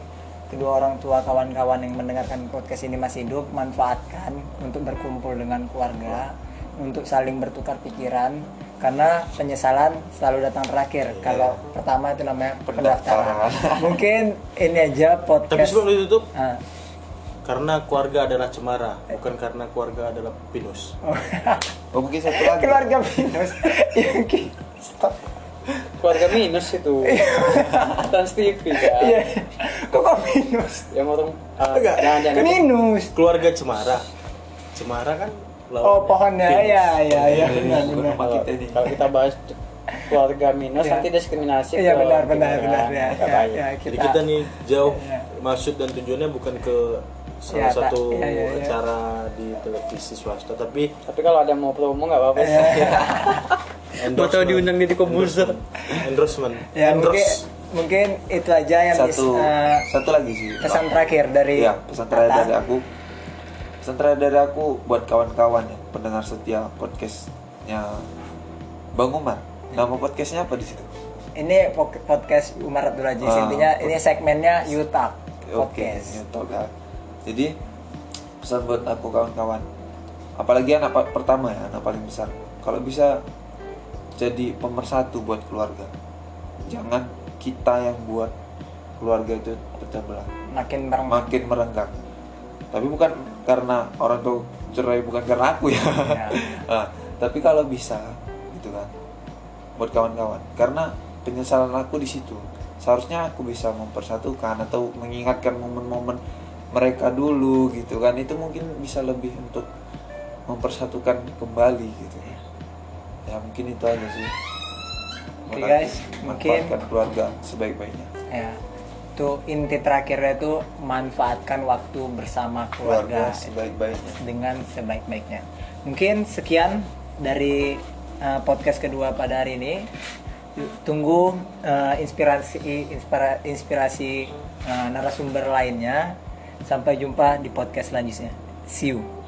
kedua 0.50 0.82
orang 0.82 0.98
tua 0.98 1.22
kawan-kawan 1.22 1.82
yang 1.82 1.94
mendengarkan 1.94 2.50
podcast 2.50 2.82
ini 2.86 2.98
masih 2.98 3.22
hidup 3.26 3.46
manfaatkan 3.54 4.34
untuk 4.58 4.82
berkumpul 4.82 5.34
dengan 5.38 5.66
keluarga 5.70 6.34
untuk 6.80 7.04
saling 7.04 7.36
bertukar 7.36 7.76
pikiran 7.78 8.40
karena 8.76 9.28
penyesalan 9.30 9.92
selalu 10.10 10.40
datang 10.42 10.64
terakhir. 10.64 11.12
Kalau 11.20 11.52
pertama 11.70 12.10
itu 12.10 12.24
namanya 12.24 12.56
pendaftaran. 12.64 13.52
mungkin 13.78 14.22
ini 14.54 14.78
aja 14.82 15.20
podcast. 15.20 15.52
Tapi 15.52 15.68
sebelum 15.68 15.86
ditutup 15.90 16.24
Ah. 16.32 16.56
karena 17.40 17.82
keluarga 17.82 18.24
adalah 18.24 18.48
cemara 18.48 18.94
bukan 19.06 19.34
karena 19.34 19.64
keluarga 19.68 20.08
adalah 20.08 20.32
pinus. 20.48 20.94
Oh. 21.00 21.12
Mungkin 22.00 22.22
satu 22.22 22.38
lagi. 22.38 22.62
keluarga 22.62 22.96
minus 23.02 23.50
yang 23.98 24.22
ki- 24.24 24.54
stop. 24.78 25.12
Keluarga 25.98 26.26
minus 26.30 26.66
itu. 26.72 26.94
Trans 28.08 28.32
TV 28.32 28.56
kan? 28.64 29.02
Iya. 29.04 29.20
Kok 29.88 30.00
kok 30.00 30.16
minus? 30.24 30.74
Yang 30.90 31.06
orang 31.10 31.30
uh, 31.58 31.74
Enggak. 31.74 31.96
jangan 31.98 32.20
jangan. 32.22 32.42
Minus. 32.42 33.04
Keluarga 33.10 33.48
cemara. 33.50 33.98
Cemara 34.72 35.12
kan 35.18 35.30
lawannya 35.70 35.86
oh 35.88 35.98
pohonnya. 36.04 36.48
Ya 36.60 36.86
ya 37.00 37.22
ya 37.28 37.46
benar 37.48 37.80
benar. 37.80 37.94
rumah 37.94 38.14
kalau, 38.20 38.36
kita 38.40 38.50
kalau 38.68 38.86
kita 38.88 39.06
bahas 39.08 39.34
keluarga 40.06 40.48
minus 40.52 40.84
Iya. 40.84 40.92
nanti 40.92 41.08
diskriminasi 41.08 41.72
iya 41.76 41.92
benar 41.94 42.22
kita. 42.22 42.30
benar. 42.30 42.56
Benar 42.60 42.84
ya, 42.90 43.06
ya, 43.16 43.40
ya, 43.46 43.66
Jadi 43.76 43.96
kita 43.96 44.18
nih 44.20 44.40
jauh 44.64 44.92
Iya. 44.96 45.18
maksud 45.40 45.74
dan 45.74 45.88
tujuannya 45.90 46.28
bukan 46.28 46.54
ke 46.58 46.76
salah 47.38 47.62
Ya, 47.62 47.70
satu 47.72 48.12
iya, 48.12 48.26
iya, 48.28 48.44
iya. 48.44 48.60
acara 48.60 48.98
di 49.32 49.56
televisi 49.58 50.12
swasta 50.12 50.52
tapi 50.52 50.92
tapi 51.00 51.20
kalau 51.20 51.40
ada 51.40 51.48
yang 51.48 51.58
mau 51.58 51.72
promo 51.72 52.04
nggak 52.04 52.20
apa-apa. 52.20 52.40
Sih 53.90 54.12
Mau 54.12 54.26
tahu 54.26 54.44
diundang 54.44 54.76
di 54.76 54.86
Kobuser. 54.90 55.50
endorsement 56.06 56.54
ya 56.72 56.92
mungkin 56.92 57.10
endorse. 57.16 57.44
mungkin 57.70 58.06
itu 58.28 58.50
aja 58.50 58.78
yang 58.84 58.96
satu. 58.96 59.34
bisa 59.34 59.50
satu 59.90 60.10
lagi 60.10 60.32
sih. 60.32 60.48
pesan 60.56 60.84
terakhir 60.86 61.24
dari 61.28 61.56
Iya, 61.60 61.74
pesan 61.82 62.06
terakhir 62.06 62.32
dari 62.40 62.52
aku. 62.56 62.76
Pesan 63.80 63.96
terakhir 63.96 64.20
dari 64.20 64.36
aku 64.36 64.76
buat 64.84 65.08
kawan-kawan 65.08 65.64
ya, 65.64 65.78
pendengar 65.88 66.20
setia 66.20 66.68
podcastnya 66.76 67.80
Bang 68.92 69.08
Umar. 69.16 69.40
Nama 69.72 69.88
podcastnya 69.96 70.44
apa 70.44 70.54
di 70.60 70.68
situ? 70.68 70.84
ini 71.30 71.70
podcast 72.04 72.58
Umar 72.60 72.90
Abdul 72.90 73.06
Aziz 73.06 73.24
Ah, 73.24 73.46
intinya 73.46 73.70
ini 73.80 73.94
segmennya 73.96 74.66
Yutak 74.66 75.14
podcast 75.46 76.20
YouTube 76.20 76.50
ya. 76.50 76.66
Jadi 77.24 77.46
pesan 78.42 78.66
buat 78.66 78.82
aku 78.84 79.08
kawan-kawan. 79.08 79.62
Apalagi 80.36 80.76
anak 80.76 80.92
pertama 81.14 81.54
ya, 81.54 81.70
anak 81.70 81.80
paling 81.80 82.02
besar. 82.04 82.28
Kalau 82.60 82.82
bisa 82.82 83.22
jadi 84.18 84.52
pemersatu 84.58 85.22
buat 85.24 85.40
keluarga. 85.48 85.86
Jangan 86.68 87.08
kita 87.40 87.88
yang 87.88 87.96
buat 88.04 88.28
keluarga 89.00 89.32
itu 89.32 89.56
pecah 89.80 90.02
belah. 90.04 90.26
makin 90.52 90.92
bareng 90.92 91.08
makin 91.08 91.42
merenggang. 91.46 91.90
Tapi 92.74 92.86
bukan 92.90 93.10
karena 93.44 93.88
orang 93.98 94.20
tua 94.22 94.42
cerai 94.70 95.02
bukan 95.02 95.22
karena 95.26 95.56
aku 95.56 95.72
ya. 95.72 95.82
Ya. 96.14 96.28
Nah, 96.68 96.86
tapi 97.22 97.38
kalau 97.42 97.66
bisa 97.66 97.98
gitu 98.58 98.70
kan. 98.70 98.86
Buat 99.76 99.90
kawan-kawan. 99.90 100.40
Karena 100.54 100.92
penyesalan 101.24 101.72
aku 101.74 101.98
di 101.98 102.08
situ. 102.08 102.36
Seharusnya 102.80 103.28
aku 103.28 103.44
bisa 103.44 103.72
mempersatukan 103.72 104.64
atau 104.64 104.88
mengingatkan 104.96 105.56
momen-momen 105.56 106.16
mereka 106.72 107.12
dulu 107.12 107.68
gitu 107.74 108.00
kan. 108.00 108.16
Itu 108.16 108.36
mungkin 108.36 108.64
bisa 108.80 109.04
lebih 109.04 109.32
untuk 109.36 109.64
mempersatukan 110.48 111.20
kembali 111.36 111.88
gitu 111.88 112.18
ya. 112.24 112.38
Ya 113.30 113.36
mungkin 113.38 113.72
itu 113.72 113.84
aja 113.84 114.06
sih. 114.06 114.26
Oke, 115.50 115.60
Buat 115.60 115.68
guys. 115.68 115.92
Mungkin- 116.22 116.66
keluarga 116.88 117.24
sebaik-baiknya. 117.42 118.06
ya 118.30 118.69
itu 119.10 119.42
inti 119.50 119.76
terakhirnya 119.82 120.38
itu 120.38 120.62
manfaatkan 120.80 121.66
waktu 121.66 122.00
bersama 122.14 122.70
keluarga, 122.72 123.30
Keluarga 123.30 123.36
sebaik-baiknya. 123.36 124.12
dengan 124.24 124.56
sebaik-baiknya. 124.72 125.40
Mungkin 125.84 126.24
sekian 126.24 126.80
dari 127.18 127.76
uh, 128.22 128.40
podcast 128.46 128.80
kedua 128.80 129.12
pada 129.12 129.44
hari 129.44 129.58
ini. 129.60 129.74
Tunggu 130.82 131.36
uh, 131.62 131.94
inspirasi 132.00 132.58
inspira- 132.90 133.40
inspirasi 133.46 134.28
uh, 134.66 134.88
narasumber 134.90 135.46
lainnya. 135.46 136.16
Sampai 136.64 136.96
jumpa 137.00 137.40
di 137.40 137.48
podcast 137.48 137.92
selanjutnya. 137.92 138.32
See 138.68 138.92
you 138.92 139.19